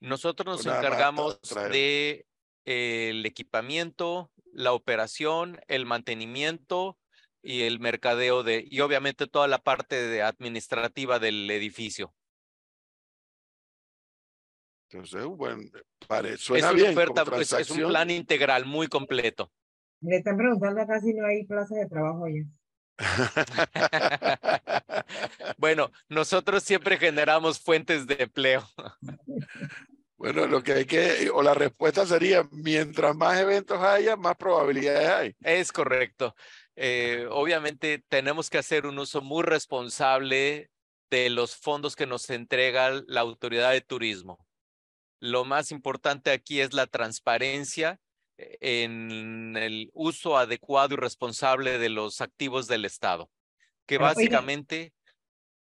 Nosotros 0.00 0.64
nos 0.64 0.66
encargamos 0.74 1.38
de 1.70 2.26
eh, 2.64 3.10
el 3.10 3.26
equipamiento, 3.26 4.32
la 4.54 4.72
operación, 4.72 5.60
el 5.68 5.84
mantenimiento 5.84 6.98
y 7.42 7.62
el 7.62 7.80
mercadeo 7.80 8.42
de, 8.42 8.64
y 8.68 8.80
obviamente 8.80 9.26
toda 9.26 9.48
la 9.48 9.58
parte 9.58 10.06
de 10.06 10.22
administrativa 10.22 11.18
del 11.18 11.50
edificio. 11.50 12.14
Entonces, 14.90 15.24
bueno, 15.24 15.62
pare- 16.06 16.38
suena 16.38 16.68
es 16.68 16.72
una 16.72 16.82
bien 16.82 16.98
oferta, 16.98 17.24
es- 17.40 17.52
es, 17.52 17.70
un 17.70 17.88
plan 17.88 18.10
integral 18.10 18.64
muy 18.64 18.88
completo. 18.88 19.52
Le 20.00 20.16
están 20.16 20.36
preguntando 20.36 20.80
acá 20.80 21.00
si 21.00 21.12
no 21.12 21.26
hay 21.26 21.44
plazas 21.44 21.78
de 21.78 21.86
trabajo 21.86 22.24
allá. 22.24 22.44
bueno, 25.58 25.90
nosotros 26.08 26.62
siempre 26.62 26.96
generamos 26.98 27.60
fuentes 27.60 28.06
de 28.06 28.16
empleo. 28.22 28.66
Bueno, 30.18 30.48
lo 30.48 30.64
que 30.64 30.72
hay 30.72 30.84
que, 30.84 31.30
o 31.32 31.44
la 31.44 31.54
respuesta 31.54 32.04
sería, 32.04 32.42
mientras 32.50 33.14
más 33.14 33.38
eventos 33.38 33.80
haya, 33.80 34.16
más 34.16 34.36
probabilidades 34.36 35.08
hay. 35.08 35.36
Es 35.40 35.70
correcto. 35.70 36.34
Eh, 36.80 37.26
obviamente 37.32 38.04
tenemos 38.08 38.50
que 38.50 38.58
hacer 38.58 38.86
un 38.86 39.00
uso 39.00 39.20
muy 39.20 39.42
responsable 39.42 40.70
de 41.10 41.28
los 41.28 41.56
fondos 41.56 41.96
que 41.96 42.06
nos 42.06 42.30
entrega 42.30 43.02
la 43.08 43.20
autoridad 43.20 43.72
de 43.72 43.80
turismo. 43.80 44.46
Lo 45.18 45.44
más 45.44 45.72
importante 45.72 46.30
aquí 46.30 46.60
es 46.60 46.74
la 46.74 46.86
transparencia 46.86 47.98
eh, 48.36 48.58
en 48.60 49.56
el 49.56 49.90
uso 49.92 50.38
adecuado 50.38 50.94
y 50.94 50.98
responsable 50.98 51.78
de 51.78 51.88
los 51.88 52.20
activos 52.20 52.68
del 52.68 52.84
Estado, 52.84 53.28
que 53.84 53.98
básicamente 53.98 54.92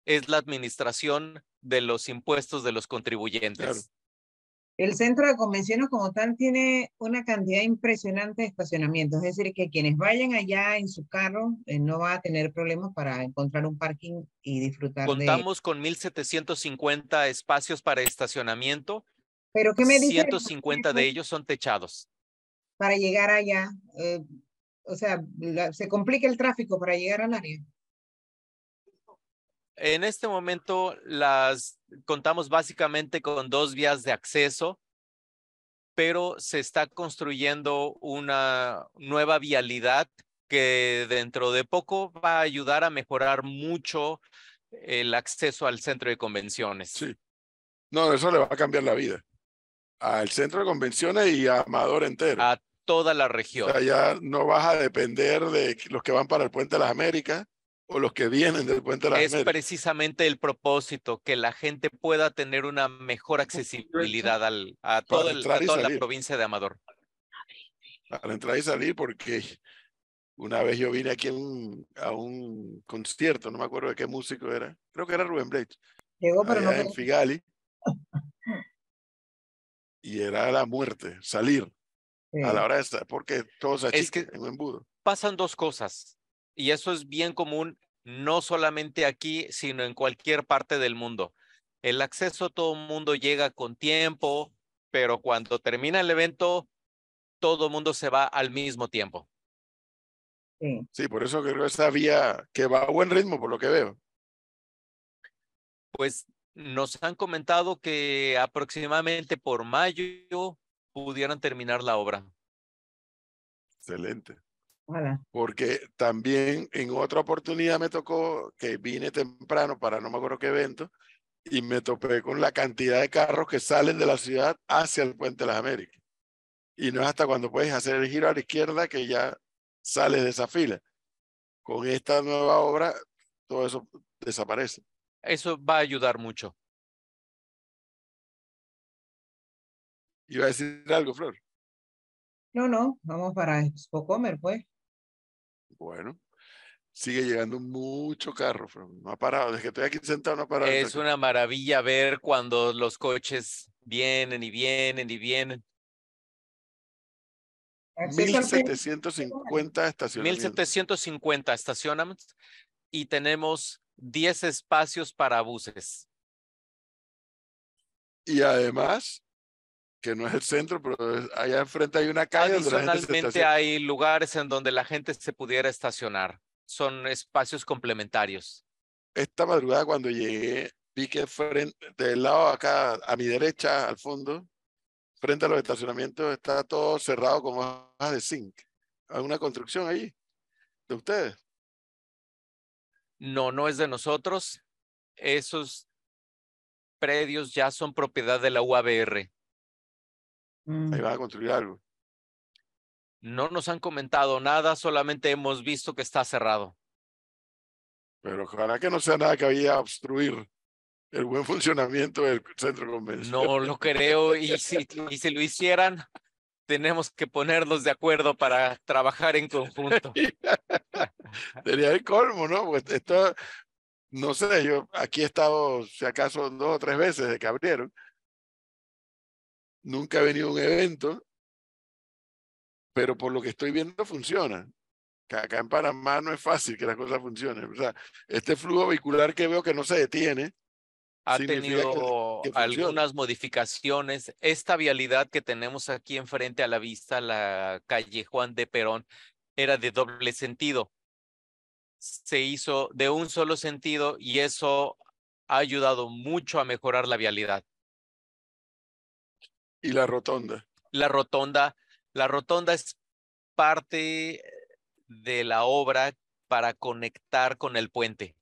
es 0.05 0.29
la 0.29 0.37
administración 0.37 1.43
de 1.61 1.81
los 1.81 2.09
impuestos 2.09 2.63
de 2.63 2.71
los 2.71 2.87
contribuyentes. 2.87 3.91
El 4.75 4.95
centro 4.95 5.27
de 5.27 5.35
convenciones 5.35 5.87
como 5.89 6.11
tal 6.11 6.35
tiene 6.35 6.91
una 6.97 7.23
cantidad 7.23 7.61
impresionante 7.61 8.41
de 8.41 8.47
estacionamientos, 8.47 9.23
es 9.23 9.35
decir, 9.35 9.53
que 9.53 9.69
quienes 9.69 9.95
vayan 9.97 10.33
allá 10.33 10.77
en 10.77 10.87
su 10.87 11.05
carro 11.07 11.55
eh, 11.67 11.77
no 11.79 11.99
va 11.99 12.13
a 12.13 12.21
tener 12.21 12.51
problemas 12.51 12.91
para 12.95 13.21
encontrar 13.23 13.67
un 13.67 13.77
parking 13.77 14.23
y 14.41 14.59
disfrutar 14.59 15.07
de... 15.07 15.15
Contamos 15.15 15.61
con 15.61 15.79
1.750 15.79 17.27
espacios 17.27 17.81
para 17.81 18.01
estacionamiento 18.01 19.05
Pero 19.53 19.75
¿qué 19.75 19.85
me 19.85 19.99
dice 19.99 20.07
150 20.13 20.91
de 20.93 21.03
ellos 21.05 21.27
son 21.27 21.45
techados. 21.45 22.07
para 22.77 22.95
llegar 22.97 23.29
allá? 23.29 23.69
Eh, 23.99 24.21
o 24.85 24.95
sea, 24.95 25.23
la- 25.37 25.71
se 25.71 25.87
complica 25.87 26.27
el 26.27 26.35
tráfico 26.37 26.79
para 26.79 26.95
llegar 26.97 27.21
al 27.21 27.33
área. 27.35 27.59
En 29.75 30.03
este 30.03 30.27
momento 30.27 30.95
las 31.03 31.79
contamos 32.05 32.49
básicamente 32.49 33.21
con 33.21 33.49
dos 33.49 33.73
vías 33.73 34.03
de 34.03 34.11
acceso, 34.11 34.79
pero 35.95 36.35
se 36.37 36.59
está 36.59 36.87
construyendo 36.87 37.93
una 38.01 38.85
nueva 38.95 39.39
vialidad 39.39 40.07
que 40.47 41.07
dentro 41.09 41.51
de 41.51 41.63
poco 41.63 42.11
va 42.13 42.39
a 42.39 42.41
ayudar 42.41 42.83
a 42.83 42.89
mejorar 42.89 43.43
mucho 43.43 44.21
el 44.71 45.13
acceso 45.13 45.65
al 45.67 45.79
centro 45.79 46.09
de 46.09 46.17
convenciones. 46.17 46.91
Sí. 46.91 47.15
No, 47.91 48.13
eso 48.13 48.31
le 48.31 48.39
va 48.39 48.47
a 48.49 48.55
cambiar 48.55 48.83
la 48.83 48.93
vida. 48.93 49.23
Al 49.99 50.29
centro 50.29 50.59
de 50.59 50.65
convenciones 50.65 51.27
y 51.33 51.47
a 51.47 51.61
Amador 51.61 52.03
entero. 52.03 52.41
A 52.43 52.59
toda 52.85 53.13
la 53.13 53.25
O 53.25 53.29
región. 53.29 53.71
sea, 53.71 53.81
ya 53.81 54.19
no 54.21 54.45
vas 54.45 54.65
a 54.65 54.75
depender 54.75 55.45
de 55.45 55.77
los 55.89 56.03
que 56.03 56.11
van 56.11 56.27
para 56.27 56.43
el 56.43 56.51
Puente 56.51 56.75
de 56.75 56.79
las 56.79 56.91
Américas 56.91 57.45
o 57.87 57.99
los 57.99 58.13
que 58.13 58.27
vienen 58.29 58.65
del 58.65 58.81
Puente 58.81 59.07
de 59.07 59.11
las 59.11 59.33
Es 59.33 59.43
precisamente 59.43 60.25
el 60.27 60.37
propósito, 60.39 61.21
que 61.23 61.35
la 61.35 61.51
gente 61.51 61.89
pueda 61.89 62.31
tener 62.31 62.65
una 62.65 62.87
mejor 62.87 63.41
accesibilidad 63.41 64.43
al, 64.43 64.77
a, 64.81 65.01
todo 65.01 65.29
el- 65.29 65.39
a 65.51 65.59
toda 65.59 65.89
la 65.89 65.97
provincia 65.97 66.37
de 66.37 66.43
Amador. 66.43 66.79
Para 68.09 68.33
entrar 68.33 68.57
y 68.57 68.61
salir, 68.61 68.95
porque 68.95 69.43
una 70.35 70.61
vez 70.63 70.77
yo 70.77 70.91
vine 70.91 71.11
aquí 71.11 71.27
a 71.27 71.33
un, 71.33 71.87
a 71.95 72.11
un 72.11 72.81
concierto, 72.85 73.49
no 73.51 73.57
me 73.57 73.65
acuerdo 73.65 73.89
de 73.89 73.95
qué 73.95 74.07
músico 74.07 74.51
era, 74.51 74.75
creo 74.91 75.05
que 75.07 75.13
era 75.15 75.23
Rubén 75.23 75.49
Blake, 75.49 75.75
Llegó, 76.19 76.45
pero 76.45 76.61
no 76.61 76.71
en. 76.71 76.91
Figali. 76.93 77.41
Y 80.05 80.19
era 80.21 80.51
la 80.51 80.65
muerte, 80.65 81.17
salir 81.21 81.71
Sí. 82.31 82.41
a 82.41 82.51
la 82.51 82.63
hora 82.65 82.77
de 82.77 82.83
sa- 82.83 83.05
porque 83.05 83.43
todo 83.59 83.77
se 83.77 83.87
Es 83.97 84.09
que- 84.11 84.27
en 84.31 84.41
un 84.41 84.47
embudo. 84.49 84.85
Pasan 85.03 85.37
dos 85.37 85.55
cosas, 85.55 86.17
y 86.55 86.71
eso 86.71 86.91
es 86.91 87.07
bien 87.07 87.33
común, 87.33 87.77
no 88.03 88.41
solamente 88.41 89.05
aquí, 89.05 89.47
sino 89.49 89.83
en 89.83 89.93
cualquier 89.93 90.45
parte 90.45 90.77
del 90.77 90.95
mundo. 90.95 91.33
El 91.81 92.01
acceso 92.01 92.49
todo 92.49 92.73
el 92.73 92.87
mundo 92.87 93.15
llega 93.15 93.49
con 93.49 93.75
tiempo, 93.75 94.53
pero 94.91 95.21
cuando 95.21 95.59
termina 95.59 95.99
el 95.99 96.09
evento, 96.09 96.67
todo 97.39 97.65
el 97.65 97.71
mundo 97.71 97.93
se 97.93 98.09
va 98.09 98.25
al 98.25 98.51
mismo 98.51 98.87
tiempo. 98.87 99.29
Sí. 100.91 101.07
Por 101.09 101.23
eso 101.23 101.41
creo 101.41 101.59
que 101.59 101.65
esa 101.65 101.89
vía 101.89 102.47
que 102.53 102.67
va 102.67 102.83
a 102.83 102.89
buen 102.89 103.09
ritmo, 103.09 103.39
por 103.39 103.49
lo 103.49 103.59
que 103.59 103.67
veo. 103.67 103.99
Pues 105.91 106.25
nos 106.53 107.01
han 107.03 107.15
comentado 107.15 107.79
que 107.79 108.37
aproximadamente 108.39 109.35
por 109.37 109.65
mayo 109.65 110.57
pudieran 110.93 111.41
terminar 111.41 111.83
la 111.83 111.97
obra. 111.97 112.25
Excelente. 113.77 114.37
Ojalá. 114.85 115.21
Porque 115.31 115.79
también 115.95 116.67
en 116.71 116.89
otra 116.91 117.21
oportunidad 117.21 117.79
me 117.79 117.89
tocó 117.89 118.53
que 118.57 118.77
vine 118.77 119.11
temprano 119.11 119.79
para 119.79 120.01
no 120.01 120.09
me 120.09 120.17
acuerdo 120.17 120.39
qué 120.39 120.47
evento 120.47 120.91
y 121.45 121.61
me 121.61 121.81
topé 121.81 122.21
con 122.21 122.39
la 122.39 122.51
cantidad 122.51 123.01
de 123.01 123.09
carros 123.09 123.47
que 123.47 123.59
salen 123.59 123.97
de 123.97 124.05
la 124.05 124.17
ciudad 124.17 124.57
hacia 124.67 125.03
el 125.03 125.15
Puente 125.15 125.43
de 125.43 125.47
las 125.47 125.57
Américas. 125.57 126.01
Y 126.75 126.91
no 126.91 127.01
es 127.01 127.07
hasta 127.07 127.25
cuando 127.25 127.51
puedes 127.51 127.71
hacer 127.73 127.95
el 127.95 128.09
giro 128.09 128.27
a 128.27 128.33
la 128.33 128.39
izquierda 128.39 128.87
que 128.87 129.07
ya 129.07 129.37
sales 129.81 130.23
de 130.23 130.29
esa 130.29 130.47
fila. 130.47 130.81
Con 131.61 131.87
esta 131.87 132.21
nueva 132.21 132.59
obra, 132.59 132.93
todo 133.47 133.65
eso 133.65 133.87
desaparece. 134.19 134.83
Eso 135.21 135.57
va 135.63 135.77
a 135.77 135.79
ayudar 135.79 136.17
mucho. 136.17 136.55
Iba 140.27 140.45
a 140.45 140.47
decir 140.47 140.83
algo, 140.89 141.13
Flor. 141.13 141.37
No, 142.53 142.67
no, 142.67 142.99
vamos 143.03 143.33
para 143.33 143.61
Expocomer, 143.61 144.39
pues. 144.39 144.63
Bueno, 145.69 146.19
sigue 146.91 147.23
llegando 147.23 147.59
mucho 147.59 148.33
carro. 148.33 148.67
No 149.01 149.11
ha 149.11 149.17
parado. 149.17 149.51
Desde 149.51 149.61
que 149.61 149.67
estoy 149.69 149.83
aquí 149.85 149.99
sentado, 150.01 150.35
no 150.37 150.43
ha 150.43 150.47
parado. 150.47 150.71
Es 150.71 150.95
una 150.95 151.17
maravilla 151.17 151.81
ver 151.81 152.19
cuando 152.19 152.73
los 152.73 152.97
coches 152.97 153.69
vienen 153.81 154.43
y 154.43 154.51
vienen 154.51 155.09
y 155.09 155.17
vienen. 155.17 155.63
Acceso 157.95 158.37
al 158.37 158.43
centro. 158.43 159.11
1750 159.11 159.87
estacionamientos. 159.87 160.43
1750 160.43 161.53
estacionamientos 161.53 162.35
y 162.89 163.05
tenemos 163.05 163.81
10 163.97 164.43
espacios 164.43 165.13
para 165.13 165.41
buses. 165.41 166.07
Y 168.25 168.41
además, 168.41 169.21
que 170.03 170.15
no 170.15 170.27
es 170.27 170.33
el 170.33 170.41
centro, 170.41 170.81
pero 170.81 170.97
allá 171.33 171.61
enfrente 171.61 171.97
hay 171.97 172.09
una 172.09 172.25
calle 172.25 172.55
Adicionalmente 172.55 173.45
hay 173.45 173.79
lugares 173.79 174.35
en 174.35 174.49
donde 174.49 174.69
la 174.71 174.83
gente 174.83 175.13
se 175.13 175.31
pudiera 175.31 175.69
estacionar. 175.69 176.41
Son 176.65 177.07
espacios 177.07 177.63
complementarios. 177.63 178.65
Esta 179.15 179.45
madrugada 179.45 179.85
cuando 179.85 180.09
llegué, 180.09 180.71
vi 180.93 181.07
que 181.07 181.25
frente, 181.25 181.77
del 181.97 182.23
lado 182.23 182.49
acá, 182.49 182.95
a 182.95 183.15
mi 183.15 183.23
derecha, 183.23 183.87
al 183.87 183.97
fondo, 183.97 184.45
frente 185.21 185.45
a 185.45 185.49
los 185.49 185.57
estacionamientos, 185.57 186.33
está 186.33 186.63
todo 186.65 186.99
cerrado 186.99 187.41
con 187.41 187.57
hojas 187.59 188.11
de 188.11 188.19
zinc. 188.19 188.53
Hay 189.07 189.23
una 189.23 189.39
construcción 189.39 189.87
allí, 189.87 190.13
de 190.89 190.95
ustedes. 190.95 191.35
No, 193.19 193.53
no 193.53 193.69
es 193.69 193.77
de 193.77 193.87
nosotros. 193.87 194.61
Esos 195.15 195.87
predios 196.99 197.53
ya 197.53 197.71
son 197.71 197.93
propiedad 197.93 198.41
de 198.41 198.49
la 198.49 198.61
UABR. 198.61 199.32
Mm, 200.65 200.93
Ahí 200.93 201.01
van 201.01 201.13
a 201.13 201.17
construir 201.17 201.51
algo. 201.51 201.81
No 203.21 203.49
nos 203.49 203.69
han 203.69 203.79
comentado 203.79 204.39
nada, 204.39 204.75
solamente 204.75 205.31
hemos 205.31 205.63
visto 205.63 205.95
que 205.95 206.01
está 206.01 206.25
cerrado. 206.25 206.75
Pero 208.21 208.43
ojalá 208.43 208.79
que 208.79 208.89
no 208.89 208.99
sea 208.99 209.17
nada 209.17 209.37
que 209.37 209.45
vaya 209.45 209.75
a 209.75 209.79
obstruir 209.79 210.49
el 211.11 211.25
buen 211.25 211.45
funcionamiento 211.45 212.23
del 212.23 212.43
centro 212.57 212.89
comercial. 212.89 213.31
No 213.31 213.59
lo 213.59 213.77
creo 213.77 214.35
y 214.35 214.57
si, 214.57 214.87
y 215.09 215.17
si 215.17 215.29
lo 215.29 215.41
hicieran, 215.41 216.03
tenemos 216.65 217.11
que 217.11 217.27
ponernos 217.27 217.83
de 217.83 217.91
acuerdo 217.91 218.35
para 218.35 218.77
trabajar 218.85 219.35
en 219.35 219.47
conjunto. 219.47 220.13
Sería 221.65 221.91
el 221.91 222.03
colmo, 222.03 222.47
¿no? 222.47 222.65
Pues 222.65 222.83
esto, 222.89 223.35
no 224.11 224.33
sé, 224.33 224.63
yo 224.63 224.87
aquí 224.93 225.21
he 225.21 225.25
estado, 225.25 225.85
si 225.85 226.05
acaso, 226.05 226.49
dos 226.49 226.75
o 226.75 226.79
tres 226.79 226.97
veces 226.97 227.29
de 227.29 227.39
que 227.39 227.47
abrieron. 227.47 227.93
Nunca 229.83 230.19
he 230.19 230.25
venido 230.25 230.49
a 230.49 230.51
un 230.53 230.59
evento, 230.59 231.25
pero 232.93 233.17
por 233.17 233.31
lo 233.31 233.41
que 233.41 233.49
estoy 233.49 233.71
viendo 233.71 234.05
funciona. 234.05 234.67
Que 235.27 235.35
acá 235.37 235.59
en 235.59 235.69
Panamá 235.69 236.21
no 236.21 236.33
es 236.33 236.39
fácil 236.41 236.77
que 236.77 236.85
las 236.85 236.95
cosas 236.95 237.19
funcionen. 237.19 237.65
O 237.71 237.75
sea, 237.75 237.95
este 238.27 238.55
flujo 238.55 238.87
vehicular 238.87 239.33
que 239.33 239.47
veo 239.47 239.63
que 239.63 239.73
no 239.73 239.83
se 239.83 239.97
detiene, 239.97 240.51
ha 241.25 241.37
que- 241.37 241.47
tenido 241.47 242.41
que 242.43 242.51
funciona. 242.51 242.63
algunas 242.63 243.13
modificaciones. 243.13 244.35
Esta 244.41 244.75
vialidad 244.75 245.29
que 245.29 245.41
tenemos 245.41 245.89
aquí 245.89 246.17
enfrente 246.17 246.61
a 246.63 246.67
la 246.67 246.79
vista, 246.79 247.21
la 247.21 247.81
calle 247.87 248.25
Juan 248.25 248.53
de 248.53 248.67
Perón, 248.67 249.05
era 249.55 249.77
de 249.77 249.91
doble 249.91 250.33
sentido. 250.33 250.91
Se 251.99 252.41
hizo 252.41 252.89
de 252.93 253.09
un 253.09 253.29
solo 253.29 253.55
sentido 253.55 254.17
y 254.19 254.39
eso 254.39 254.97
ha 255.47 255.57
ayudado 255.57 256.09
mucho 256.09 256.59
a 256.59 256.65
mejorar 256.65 257.07
la 257.07 257.17
vialidad. 257.17 257.63
Y 259.83 259.91
la 259.91 260.07
rotonda. 260.07 260.65
La 260.91 261.07
rotonda, 261.07 261.75
la 262.13 262.27
rotonda 262.27 262.73
es 262.73 262.97
parte 263.55 264.43
de 265.07 265.43
la 265.43 265.65
obra 265.65 266.13
para 266.47 266.73
conectar 266.73 267.57
con 267.57 267.75
el 267.77 267.91
puente. 267.91 268.35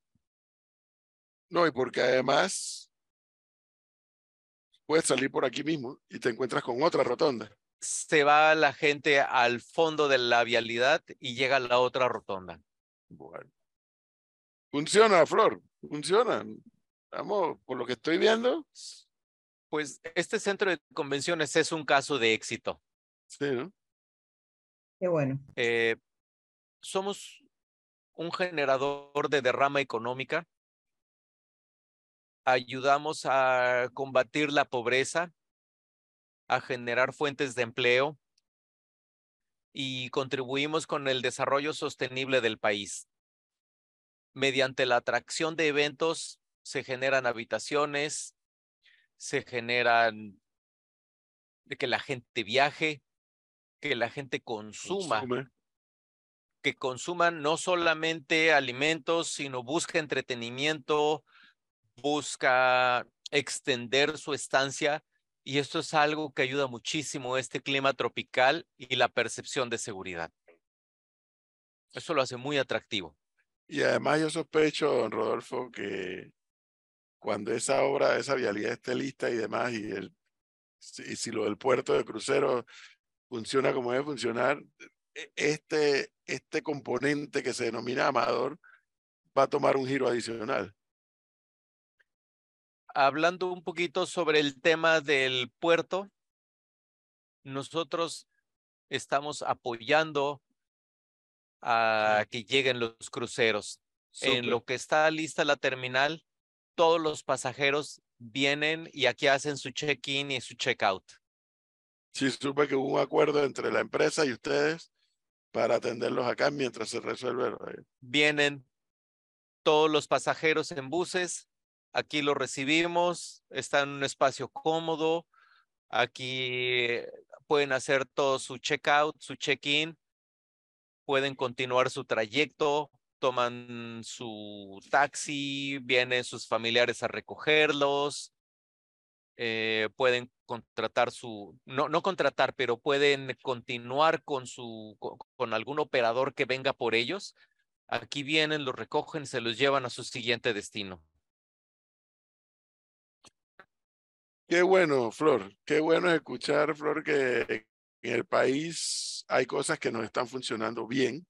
No, 1.49 1.67
y 1.67 1.71
porque 1.71 2.01
además 2.01 2.89
puedes 4.85 5.05
salir 5.05 5.29
por 5.31 5.43
aquí 5.43 5.63
mismo 5.63 5.99
y 6.09 6.19
te 6.19 6.29
encuentras 6.29 6.63
con 6.63 6.81
otra 6.83 7.03
rotonda. 7.03 7.51
Se 7.81 8.23
va 8.23 8.53
la 8.53 8.71
gente 8.73 9.19
al 9.19 9.59
fondo 9.59 10.07
de 10.07 10.19
la 10.19 10.43
vialidad 10.43 11.03
y 11.19 11.35
llega 11.35 11.57
a 11.57 11.59
la 11.59 11.79
otra 11.79 12.07
rotonda. 12.07 12.61
Bueno. 13.09 13.51
Funciona, 14.69 15.25
Flor, 15.25 15.61
funciona. 15.81 16.45
Vamos, 17.09 17.57
por 17.65 17.77
lo 17.77 17.85
que 17.85 17.93
estoy 17.93 18.17
viendo, 18.17 18.65
Pues 19.71 20.01
este 20.15 20.37
centro 20.37 20.69
de 20.69 20.79
convenciones 20.93 21.55
es 21.55 21.71
un 21.71 21.85
caso 21.85 22.19
de 22.19 22.33
éxito. 22.33 22.81
sí, 23.27 23.49
¿no? 23.51 23.71
Qué 24.99 25.07
bueno. 25.07 25.39
Eh, 25.55 25.95
somos 26.81 27.41
un 28.15 28.33
generador 28.33 29.29
de 29.29 29.41
derrama 29.41 29.79
económica. 29.79 30.45
Ayudamos 32.43 33.25
a 33.25 33.89
combatir 33.93 34.51
la 34.51 34.65
pobreza, 34.65 35.31
a 36.49 36.59
generar 36.59 37.13
fuentes 37.13 37.55
de 37.55 37.61
empleo 37.61 38.19
y 39.71 40.09
contribuimos 40.09 40.85
con 40.85 41.07
el 41.07 41.21
desarrollo 41.21 41.71
sostenible 41.71 42.41
del 42.41 42.59
país. 42.59 43.07
Mediante 44.33 44.85
la 44.85 44.97
atracción 44.97 45.55
de 45.55 45.69
eventos 45.69 46.41
se 46.61 46.83
generan 46.83 47.25
habitaciones, 47.25 48.35
se 49.21 49.43
generan 49.43 50.41
de 51.65 51.77
que 51.77 51.85
la 51.85 51.99
gente 51.99 52.43
viaje, 52.43 53.03
que 53.79 53.95
la 53.95 54.09
gente 54.09 54.41
consuma 54.41 55.19
Consume. 55.19 55.47
que 56.63 56.75
consuman 56.75 57.43
no 57.43 57.57
solamente 57.57 58.51
alimentos, 58.51 59.27
sino 59.31 59.61
busca 59.61 59.99
entretenimiento, 59.99 61.23
busca 61.97 63.05
extender 63.29 64.17
su 64.17 64.33
estancia 64.33 65.03
y 65.43 65.59
esto 65.59 65.79
es 65.79 65.93
algo 65.93 66.33
que 66.33 66.41
ayuda 66.41 66.65
muchísimo 66.65 67.37
este 67.37 67.61
clima 67.61 67.93
tropical 67.93 68.65
y 68.75 68.95
la 68.95 69.07
percepción 69.07 69.69
de 69.69 69.77
seguridad. 69.77 70.31
Eso 71.93 72.15
lo 72.15 72.23
hace 72.23 72.37
muy 72.37 72.57
atractivo. 72.57 73.15
Y 73.67 73.83
además 73.83 74.19
yo 74.19 74.31
sospecho, 74.31 74.91
don 74.91 75.11
Rodolfo, 75.11 75.69
que 75.69 76.31
cuando 77.21 77.53
esa 77.53 77.83
obra, 77.83 78.17
esa 78.17 78.33
vialidad 78.33 78.71
esté 78.71 78.95
lista 78.95 79.29
y 79.29 79.35
demás, 79.35 79.71
y, 79.73 79.91
el, 79.91 80.11
si, 80.79 81.03
y 81.03 81.15
si 81.15 81.29
lo 81.29 81.43
del 81.43 81.55
puerto 81.55 81.93
de 81.93 82.03
crucero 82.03 82.65
funciona 83.29 83.71
como 83.73 83.91
debe 83.91 84.03
funcionar, 84.03 84.59
e- 85.13 85.31
este, 85.35 86.11
este 86.25 86.63
componente 86.63 87.43
que 87.43 87.53
se 87.53 87.65
denomina 87.65 88.07
Amador 88.07 88.59
va 89.37 89.43
a 89.43 89.47
tomar 89.47 89.77
un 89.77 89.85
giro 89.85 90.07
adicional. 90.07 90.75
Hablando 92.87 93.53
un 93.53 93.63
poquito 93.63 94.07
sobre 94.07 94.39
el 94.39 94.59
tema 94.59 94.99
del 94.99 95.51
puerto, 95.59 96.09
nosotros 97.43 98.27
estamos 98.89 99.43
apoyando 99.43 100.41
a 101.61 102.25
que 102.31 102.43
lleguen 102.43 102.79
los 102.79 103.11
cruceros. 103.11 103.79
En 104.21 104.49
lo 104.49 104.65
que 104.65 104.73
está 104.73 105.09
lista 105.11 105.45
la 105.45 105.55
terminal, 105.55 106.25
todos 106.81 106.99
los 106.99 107.21
pasajeros 107.21 108.01
vienen 108.17 108.89
y 108.91 109.05
aquí 109.05 109.27
hacen 109.27 109.55
su 109.55 109.69
check-in 109.69 110.31
y 110.31 110.41
su 110.41 110.55
check-out. 110.55 111.03
Sí, 112.11 112.31
supe 112.31 112.67
que 112.67 112.75
hubo 112.75 112.95
un 112.95 112.99
acuerdo 112.99 113.43
entre 113.43 113.71
la 113.71 113.81
empresa 113.81 114.25
y 114.25 114.31
ustedes 114.31 114.91
para 115.51 115.75
atenderlos 115.75 116.25
acá 116.25 116.49
mientras 116.49 116.89
se 116.89 116.99
resuelve. 116.99 117.55
Vienen 117.99 118.67
todos 119.61 119.91
los 119.91 120.07
pasajeros 120.07 120.71
en 120.71 120.89
buses, 120.89 121.47
aquí 121.93 122.23
los 122.23 122.35
recibimos, 122.35 123.43
están 123.51 123.89
en 123.89 123.95
un 123.97 124.03
espacio 124.03 124.49
cómodo, 124.49 125.27
aquí 125.87 126.97
pueden 127.45 127.73
hacer 127.73 128.07
todo 128.07 128.39
su 128.39 128.57
check-out, 128.57 129.15
su 129.19 129.35
check-in, 129.35 129.95
pueden 131.05 131.35
continuar 131.35 131.91
su 131.91 132.05
trayecto, 132.05 132.89
toman 133.21 134.01
su 134.03 134.81
taxi, 134.91 135.79
vienen 135.83 136.25
sus 136.25 136.47
familiares 136.49 137.03
a 137.03 137.07
recogerlos, 137.07 138.33
eh, 139.37 139.89
pueden 139.95 140.31
contratar 140.45 141.11
su, 141.11 141.57
no, 141.65 141.89
no 141.89 142.01
contratar, 142.01 142.53
pero 142.55 142.79
pueden 142.79 143.37
continuar 143.41 144.23
con 144.23 144.47
su, 144.47 144.97
co- 144.99 145.17
con 145.37 145.53
algún 145.53 145.79
operador 145.79 146.33
que 146.33 146.45
venga 146.45 146.73
por 146.73 146.95
ellos. 146.95 147.35
Aquí 147.87 148.23
vienen, 148.23 148.65
los 148.65 148.75
recogen, 148.75 149.25
se 149.27 149.41
los 149.41 149.57
llevan 149.57 149.85
a 149.85 149.89
su 149.89 150.03
siguiente 150.03 150.53
destino. 150.53 151.01
Qué 154.47 154.61
bueno, 154.63 155.11
Flor. 155.11 155.55
Qué 155.65 155.79
bueno 155.79 156.09
es 156.09 156.15
escuchar, 156.15 156.75
Flor, 156.75 157.03
que 157.03 157.65
en 158.01 158.13
el 158.13 158.25
país 158.25 159.23
hay 159.29 159.45
cosas 159.45 159.79
que 159.79 159.91
nos 159.91 160.03
están 160.03 160.27
funcionando 160.27 160.87
bien, 160.87 161.25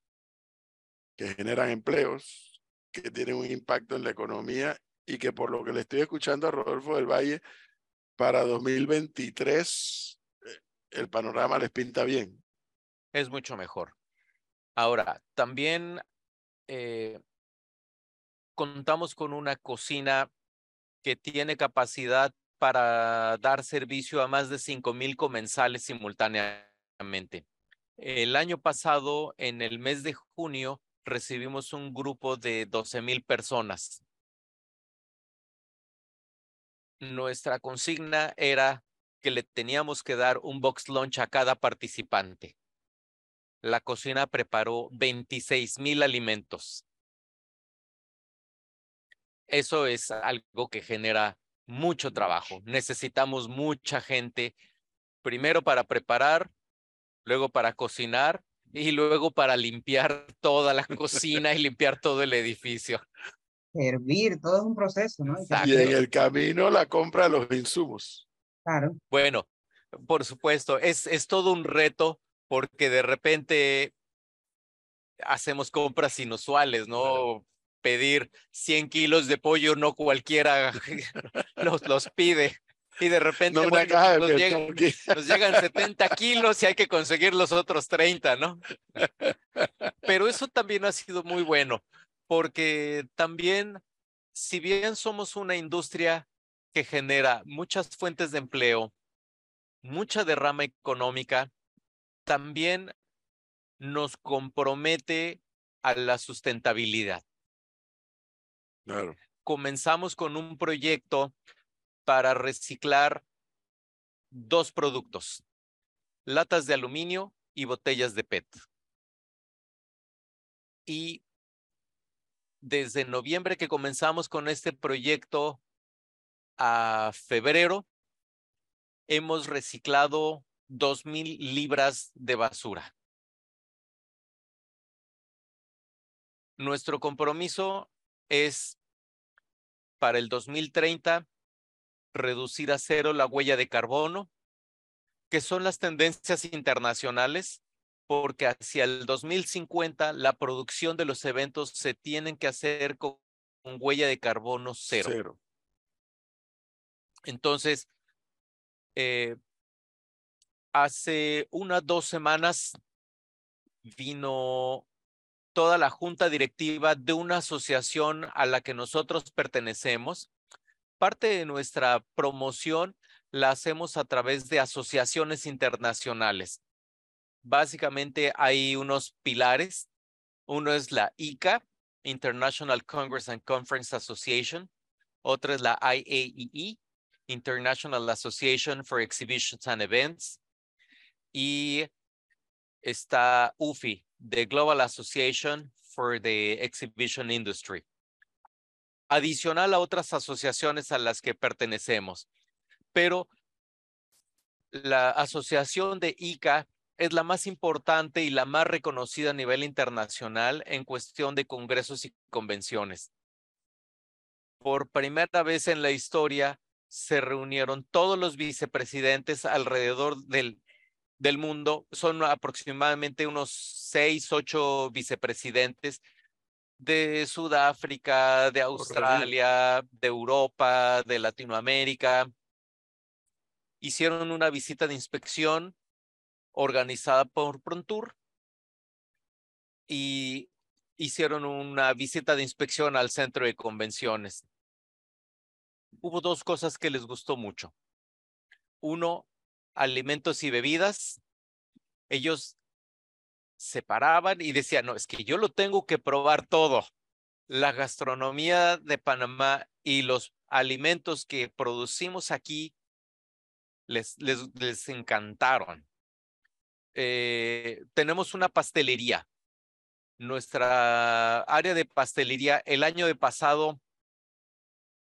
que 1.21 1.36
generan 1.36 1.69
empleos, 1.69 2.60
que 2.91 3.12
tienen 3.12 3.36
un 3.36 3.45
impacto 3.45 3.95
en 3.95 4.03
la 4.03 4.10
economía 4.10 4.75
y 5.05 5.19
que 5.19 5.31
por 5.31 5.51
lo 5.51 5.63
que 5.63 5.71
le 5.71 5.81
estoy 5.81 6.01
escuchando 6.01 6.47
a 6.47 6.51
Rodolfo 6.51 6.95
del 6.95 7.05
Valle, 7.05 7.43
para 8.15 8.43
2023 8.43 10.19
eh, 10.41 10.49
el 10.89 11.10
panorama 11.10 11.60
les 11.60 11.69
pinta 11.69 12.05
bien. 12.05 12.43
Es 13.13 13.29
mucho 13.29 13.55
mejor. 13.55 13.93
Ahora, 14.73 15.21
también 15.36 16.01
eh, 16.67 17.19
contamos 18.55 19.13
con 19.13 19.34
una 19.34 19.55
cocina 19.57 20.31
que 21.03 21.15
tiene 21.15 21.55
capacidad 21.55 22.34
para 22.57 23.38
dar 23.38 23.63
servicio 23.63 24.23
a 24.23 24.27
más 24.27 24.49
de 24.49 24.57
5,000 24.57 25.15
comensales 25.17 25.84
simultáneamente. 25.84 27.45
El 27.97 28.36
año 28.36 28.57
pasado, 28.57 29.36
en 29.38 29.62
el 29.62 29.77
mes 29.77 30.01
de 30.01 30.13
junio, 30.13 30.81
recibimos 31.06 31.74
un 31.74 31.94
grupo 31.94 32.38
de 32.38 32.66
12,000 32.66 33.24
personas. 33.24 34.04
Nuestra 37.00 37.60
consigna 37.60 38.34
era 38.38 38.84
que 39.22 39.32
le 39.32 39.44
teníamos 39.44 40.04
que 40.04 40.16
dar 40.16 40.40
un 40.40 40.62
box 40.62 40.88
lunch 40.88 41.20
a 41.20 41.28
cada 41.28 41.56
participante. 41.56 42.58
La 43.62 43.80
cocina 43.80 44.28
preparó 44.28 44.90
26,000 44.92 46.04
alimentos. 46.04 46.86
Eso 49.48 49.86
es 49.86 50.12
algo 50.12 50.70
que 50.70 50.82
genera 50.82 51.38
mucho 51.66 52.12
trabajo. 52.12 52.62
Necesitamos 52.66 53.50
mucha 53.50 54.02
gente, 54.02 54.56
primero 55.22 55.62
para 55.62 55.84
preparar, 55.84 56.52
luego 57.26 57.50
para 57.50 57.74
cocinar 57.74 58.44
y 58.73 58.91
luego 58.91 59.31
para 59.31 59.57
limpiar 59.57 60.25
toda 60.39 60.73
la 60.73 60.86
cocina 60.86 61.53
y 61.53 61.60
limpiar 61.60 61.99
todo 61.99 62.23
el 62.23 62.34
edificio. 62.34 63.01
Servir, 63.73 64.39
todo 64.41 64.57
es 64.57 64.63
un 64.63 64.75
proceso, 64.75 65.23
¿no? 65.23 65.39
Exacto. 65.39 65.69
Y 65.69 65.73
en 65.73 65.91
el 65.91 66.10
camino 66.10 66.69
la 66.69 66.86
compra 66.86 67.23
de 67.23 67.29
los 67.29 67.51
insumos. 67.51 68.27
Claro, 68.63 68.95
Bueno, 69.10 69.47
por 70.05 70.25
supuesto, 70.25 70.77
es, 70.77 71.07
es 71.07 71.27
todo 71.27 71.51
un 71.51 71.63
reto 71.63 72.19
porque 72.47 72.89
de 72.89 73.01
repente 73.01 73.93
hacemos 75.23 75.71
compras 75.71 76.19
inusuales, 76.19 76.88
¿no? 76.88 77.45
pedir 77.81 78.31
100 78.51 78.89
kilos 78.89 79.27
de 79.27 79.38
pollo, 79.38 79.75
no 79.75 79.93
cualquiera 79.93 80.71
los, 81.55 81.88
los 81.88 82.10
pide. 82.12 82.57
Y 83.02 83.10
de 83.10 83.20
repente 83.20 83.60
No 83.60 83.62
una 83.62 83.70
bueno, 83.70 83.92
caja 83.92 84.14
de 84.14 84.20
nos, 84.20 84.30
llegan, 84.30 84.68
nos 84.68 85.28
llegan 85.28 85.60
70 85.60 86.08
kilos 86.10 86.62
y 86.62 86.68
hay 86.68 86.76
que 86.76 86.88
conseguir 86.88 87.34
los 87.34 87.52
otros 87.52 87.88
30, 87.88 88.36
¿no? 88.36 88.60
Pero 90.02 90.28
eso 90.28 90.48
también 90.48 90.86
ha 90.86 90.92
sido 90.92 91.24
muy 91.24 91.42
bueno, 91.42 91.84
porque 92.28 93.08
también, 93.16 93.82
si 94.34 94.60
bien 94.60 94.96
somos 94.96 95.36
una 95.36 95.56
industria 95.56 96.30
que 96.74 96.84
genera 96.84 97.42
muchas 97.44 97.90
fuentes 97.90 98.30
de 98.30 98.38
empleo, 98.38 98.94
mucha 99.82 100.24
derrama 100.24 100.64
económica, 100.64 101.52
también 102.24 102.94
nos 103.80 104.16
compromete 104.16 105.42
a 105.82 105.96
la 105.96 106.20
sustentabilidad. 106.20 107.24
Claro. 108.86 109.16
Comenzamos 109.44 110.16
con 110.16 110.38
un 110.38 110.60
proyecto 110.60 111.34
para 112.06 112.34
reciclar 112.34 113.24
dos 114.30 114.72
productos, 114.72 115.44
latas 116.26 116.66
de 116.66 116.74
aluminio 116.74 117.34
y 117.54 117.66
botellas 117.66 118.16
de 118.16 118.24
PET. 118.24 118.48
Y 120.86 121.24
desde 122.62 123.06
noviembre 123.06 123.58
que 123.58 123.68
comenzamos 123.68 124.30
con 124.30 124.48
este 124.48 124.74
proyecto 124.74 125.62
a 126.58 127.12
febrero, 127.14 127.88
hemos 129.08 129.48
reciclado 129.48 130.46
2.000 130.70 131.38
libras 131.40 132.12
de 132.14 132.36
basura. 132.36 132.96
Nuestro 136.58 137.00
compromiso 137.00 137.90
es 138.30 138.78
para 140.00 140.20
el 140.20 140.30
2030 140.30 141.28
reducir 142.13 142.71
a 142.71 142.78
cero 142.78 143.13
la 143.13 143.26
huella 143.26 143.58
de 143.58 143.67
carbono, 143.67 144.30
que 145.30 145.41
son 145.41 145.63
las 145.63 145.80
tendencias 145.80 146.45
internacionales, 146.45 147.62
porque 148.08 148.47
hacia 148.47 148.84
el 148.84 149.06
2050 149.06 150.13
la 150.13 150.34
producción 150.34 150.97
de 150.97 151.06
los 151.06 151.24
eventos 151.24 151.69
se 151.69 151.93
tienen 151.93 152.36
que 152.36 152.47
hacer 152.47 152.97
con 152.97 153.17
huella 153.80 154.08
de 154.08 154.19
carbono 154.19 154.74
cero. 154.74 155.10
Cero. 155.12 155.39
Entonces, 157.24 157.88
eh, 158.95 159.38
hace 160.74 161.47
unas 161.52 161.86
dos 161.86 162.06
semanas 162.06 162.74
vino 163.97 164.86
toda 165.54 165.78
la 165.78 165.89
junta 165.89 166.30
directiva 166.30 166.95
de 166.95 167.13
una 167.13 167.38
asociación 167.38 168.28
a 168.34 168.45
la 168.45 168.62
que 168.62 168.74
nosotros 168.74 169.32
pertenecemos. 169.32 170.30
Parte 171.02 171.30
de 171.30 171.46
nuestra 171.48 172.06
promoción 172.14 172.96
la 173.32 173.50
hacemos 173.50 173.98
a 173.98 174.06
través 174.06 174.50
de 174.50 174.60
asociaciones 174.60 175.48
internacionales. 175.48 176.62
Básicamente 177.42 178.32
hay 178.36 178.76
unos 178.76 179.16
pilares. 179.24 179.90
Uno 180.46 180.72
es 180.72 180.92
la 180.92 181.12
ICA, 181.18 181.66
International 182.04 182.86
Congress 182.86 183.30
and 183.30 183.44
Conference 183.44 183.96
Association. 183.96 184.70
Otra 185.24 185.56
es 185.56 185.62
la 185.62 185.76
IAEE, 185.82 186.78
International 187.26 188.08
Association 188.08 188.86
for 188.86 189.02
Exhibitions 189.02 189.66
and 189.66 189.82
Events. 189.82 190.40
Y 191.34 191.90
está 192.80 193.56
UFI, 193.58 194.06
the 194.20 194.46
Global 194.46 194.82
Association 194.82 195.72
for 195.96 196.20
the 196.22 196.62
Exhibition 196.62 197.32
Industry. 197.32 197.84
Adicional 199.13 199.74
a 199.74 199.80
otras 199.80 200.13
asociaciones 200.13 200.93
a 200.93 200.97
las 200.97 201.21
que 201.21 201.36
pertenecemos. 201.36 202.30
Pero 202.93 203.28
la 204.71 205.10
asociación 205.10 206.00
de 206.00 206.15
ICA 206.17 206.65
es 206.97 207.12
la 207.12 207.24
más 207.24 207.45
importante 207.45 208.24
y 208.24 208.30
la 208.30 208.45
más 208.45 208.65
reconocida 208.65 209.32
a 209.32 209.34
nivel 209.34 209.65
internacional 209.65 210.63
en 210.65 210.86
cuestión 210.86 211.36
de 211.36 211.43
congresos 211.43 212.06
y 212.06 212.13
convenciones. 212.30 213.12
Por 214.60 214.88
primera 214.88 215.43
vez 215.43 215.67
en 215.67 215.82
la 215.82 215.91
historia 215.91 216.62
se 216.88 217.19
reunieron 217.19 217.84
todos 217.84 218.17
los 218.17 218.38
vicepresidentes 218.38 219.43
alrededor 219.43 220.24
del, 220.28 220.58
mundo. 221.38 221.86
Son 221.91 222.24
aproximadamente 222.24 223.28
unos 223.28 223.52
seis, 223.52 224.32
ocho 224.32 224.89
vicepresidentes 224.91 226.02
de 226.82 227.28
Sudáfrica, 227.28 228.50
de 228.50 228.62
Australia, 228.62 229.86
de 229.91 230.08
Europa, 230.08 231.04
de 231.04 231.20
Latinoamérica. 231.20 232.28
Hicieron 233.80 234.32
una 234.32 234.50
visita 234.50 234.88
de 234.88 234.96
inspección 234.96 235.76
organizada 236.52 237.26
por 237.26 237.62
Prontour 237.62 238.15
y 239.88 240.50
hicieron 240.98 241.46
una 241.46 241.94
visita 241.94 242.36
de 242.36 242.41
inspección 242.41 242.96
al 242.96 243.12
centro 243.12 243.46
de 243.46 243.56
convenciones. 243.56 244.44
Hubo 246.02 246.20
dos 246.20 246.44
cosas 246.44 246.80
que 246.80 246.89
les 246.89 247.06
gustó 247.06 247.38
mucho. 247.38 247.76
Uno, 248.80 249.28
alimentos 249.76 250.41
y 250.44 250.50
bebidas. 250.50 251.22
Ellos 252.10 252.58
separaban 253.62 254.41
y 254.41 254.54
decían, 254.54 254.88
no, 254.88 254.95
es 254.95 255.06
que 255.06 255.24
yo 255.24 255.38
lo 255.38 255.50
tengo 255.50 255.86
que 255.86 256.00
probar 256.00 256.47
todo. 256.47 256.84
La 257.47 257.71
gastronomía 257.71 258.78
de 258.78 258.97
Panamá 258.97 259.67
y 259.84 260.02
los 260.02 260.34
alimentos 260.47 261.26
que 261.28 261.47
producimos 261.47 262.32
aquí 262.32 262.74
les, 263.86 264.17
les, 264.19 264.50
les 264.56 264.89
encantaron. 264.89 265.88
Eh, 266.95 267.86
tenemos 267.93 268.34
una 268.34 268.50
pastelería. 268.50 269.28
Nuestra 270.17 271.41
área 271.41 271.76
de 271.76 271.86
pastelería 271.86 272.63
el 272.65 272.84
año 272.84 273.13
pasado, 273.15 273.80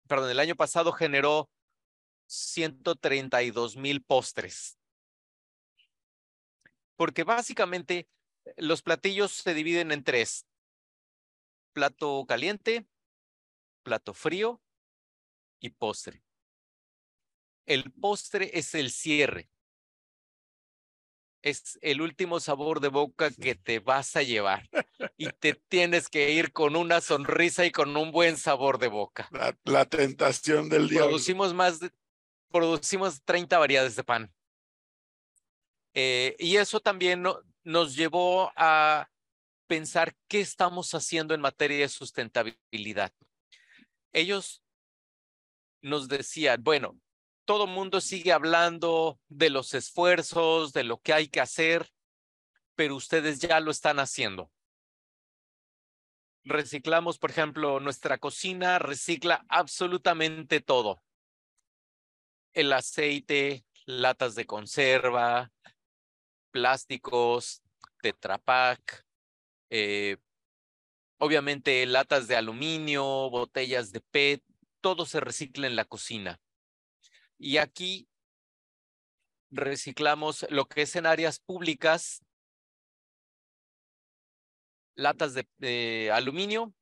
perdón, 0.08 0.32
el 0.32 0.39
año 0.39 0.56
pasado 0.56 0.91
generó 0.91 1.50
132 2.28 3.78
mil 3.78 4.04
postres. 4.04 4.78
Porque 6.98 7.24
básicamente 7.24 8.10
los 8.58 8.82
platillos 8.82 9.32
se 9.32 9.54
dividen 9.54 9.92
en 9.92 10.04
tres. 10.04 10.46
Plato 11.74 12.26
caliente, 12.28 12.88
plato 13.84 14.14
frío 14.14 14.62
y 15.60 15.70
postre. 15.70 16.24
El 17.66 17.92
postre 17.92 18.52
es 18.54 18.74
el 18.76 18.92
cierre. 18.92 19.50
Es 21.42 21.80
el 21.82 22.02
último 22.02 22.40
sabor 22.40 22.82
de 22.82 22.90
boca 22.90 23.32
que 23.32 23.56
te 23.56 23.80
vas 23.80 24.16
a 24.16 24.24
llevar 24.24 24.70
y 25.18 25.30
te 25.30 25.54
tienes 25.54 26.10
que 26.10 26.32
ir 26.32 26.52
con 26.52 26.76
una 26.76 27.00
sonrisa 27.00 27.66
y 27.66 27.72
con 27.72 27.96
un 27.96 28.12
buen 28.12 28.36
sabor 28.36 28.78
de 28.78 28.90
boca. 28.90 29.30
La, 29.32 29.58
la 29.64 29.86
tentación 29.86 30.68
del 30.68 30.90
diablo. 30.90 31.08
Producimos 31.08 31.54
más 31.54 31.80
de, 31.80 31.92
producimos 32.52 33.24
30 33.24 33.58
variedades 33.58 33.96
de 33.96 34.04
pan. 34.04 34.34
Eh, 35.94 36.36
y 36.40 36.58
eso 36.58 36.80
también 36.80 37.22
no, 37.22 37.40
nos 37.69 37.95
llevó 37.95 38.51
a 38.55 39.12
pensar 39.67 40.15
qué 40.27 40.39
estamos 40.39 40.95
haciendo 40.95 41.36
en 41.36 41.41
materia 41.41 41.77
de 41.77 41.88
sustentabilidad. 41.88 43.13
Ellos 44.12 44.63
nos 45.79 46.08
decían, 46.08 46.63
bueno, 46.63 46.99
todo 47.45 47.67
mundo 47.67 48.01
sigue 48.01 48.34
hablando 48.34 49.19
de 49.27 49.51
los 49.51 49.75
esfuerzos, 49.75 50.73
de 50.73 50.84
lo 50.84 50.99
que 50.99 51.13
hay 51.13 51.27
que 51.27 51.41
hacer, 51.41 51.91
pero 52.73 52.95
ustedes 52.95 53.38
ya 53.38 53.60
lo 53.60 53.69
están 53.69 53.99
haciendo. 53.99 54.51
Reciclamos, 56.45 57.19
por 57.19 57.29
ejemplo, 57.29 57.79
nuestra 57.79 58.17
cocina 58.17 58.79
recicla 58.79 59.45
absolutamente 59.47 60.60
todo. 60.60 61.03
El 62.51 62.73
aceite, 62.73 63.63
latas 63.86 64.34
de 64.34 64.47
conserva, 64.47 65.51
plásticos, 66.60 67.63
tetrapack, 68.02 69.06
eh, 69.69 70.17
obviamente 71.17 71.86
latas 71.86 72.28
de 72.28 72.36
aluminio, 72.36 73.04
botellas 73.30 73.93
de 73.93 74.02
PET, 74.02 74.43
todo 74.82 75.06
se 75.06 75.22
recicla 75.22 75.67
en 75.67 75.78
la 75.78 75.86
cocina. 75.86 76.41
Y 77.38 77.58
aquí 77.58 78.10
reciclamos 79.52 80.45
lo 80.50 80.65
que 80.65 80.82
es 80.82 80.98
en 80.98 81.06
áreas 81.06 81.39
públicas, 81.39 82.26
latas 84.95 85.34
de, 85.34 85.48
de 85.60 86.12
aluminio 86.12 86.74